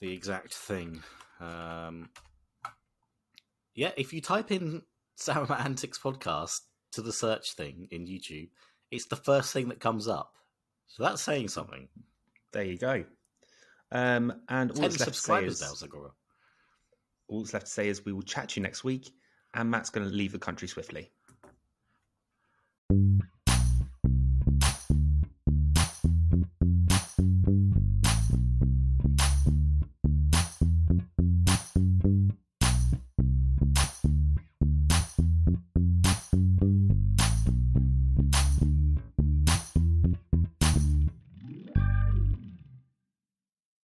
the 0.00 0.10
exact 0.10 0.54
thing. 0.54 1.02
Um, 1.38 2.08
yeah, 3.74 3.90
if 3.96 4.12
you 4.12 4.22
type 4.22 4.50
in 4.50 4.82
Sam 5.16 5.46
Antics 5.50 5.98
podcast 5.98 6.60
to 6.92 7.02
the 7.02 7.12
search 7.12 7.52
thing 7.52 7.88
in 7.90 8.06
YouTube, 8.06 8.48
it's 8.90 9.06
the 9.06 9.16
first 9.16 9.52
thing 9.52 9.68
that 9.68 9.80
comes 9.80 10.08
up. 10.08 10.32
So 10.90 11.04
that's 11.04 11.22
saying 11.22 11.48
something. 11.48 11.88
There 12.52 12.64
you 12.64 12.76
go. 12.76 13.04
Um, 13.92 14.32
and 14.48 14.72
all 14.72 14.80
that's, 14.80 14.98
left 14.98 15.14
to 15.14 15.18
say 15.18 15.44
is, 15.44 15.60
now, 15.60 15.68
Zagora. 15.68 16.10
all 17.28 17.40
that's 17.40 17.54
left 17.54 17.66
to 17.66 17.72
say 17.72 17.88
is 17.88 18.04
we 18.04 18.12
will 18.12 18.22
chat 18.22 18.50
to 18.50 18.60
you 18.60 18.64
next 18.64 18.82
week, 18.82 19.10
and 19.54 19.70
Matt's 19.70 19.90
going 19.90 20.08
to 20.08 20.14
leave 20.14 20.32
the 20.32 20.38
country 20.38 20.66
swiftly. 20.66 21.12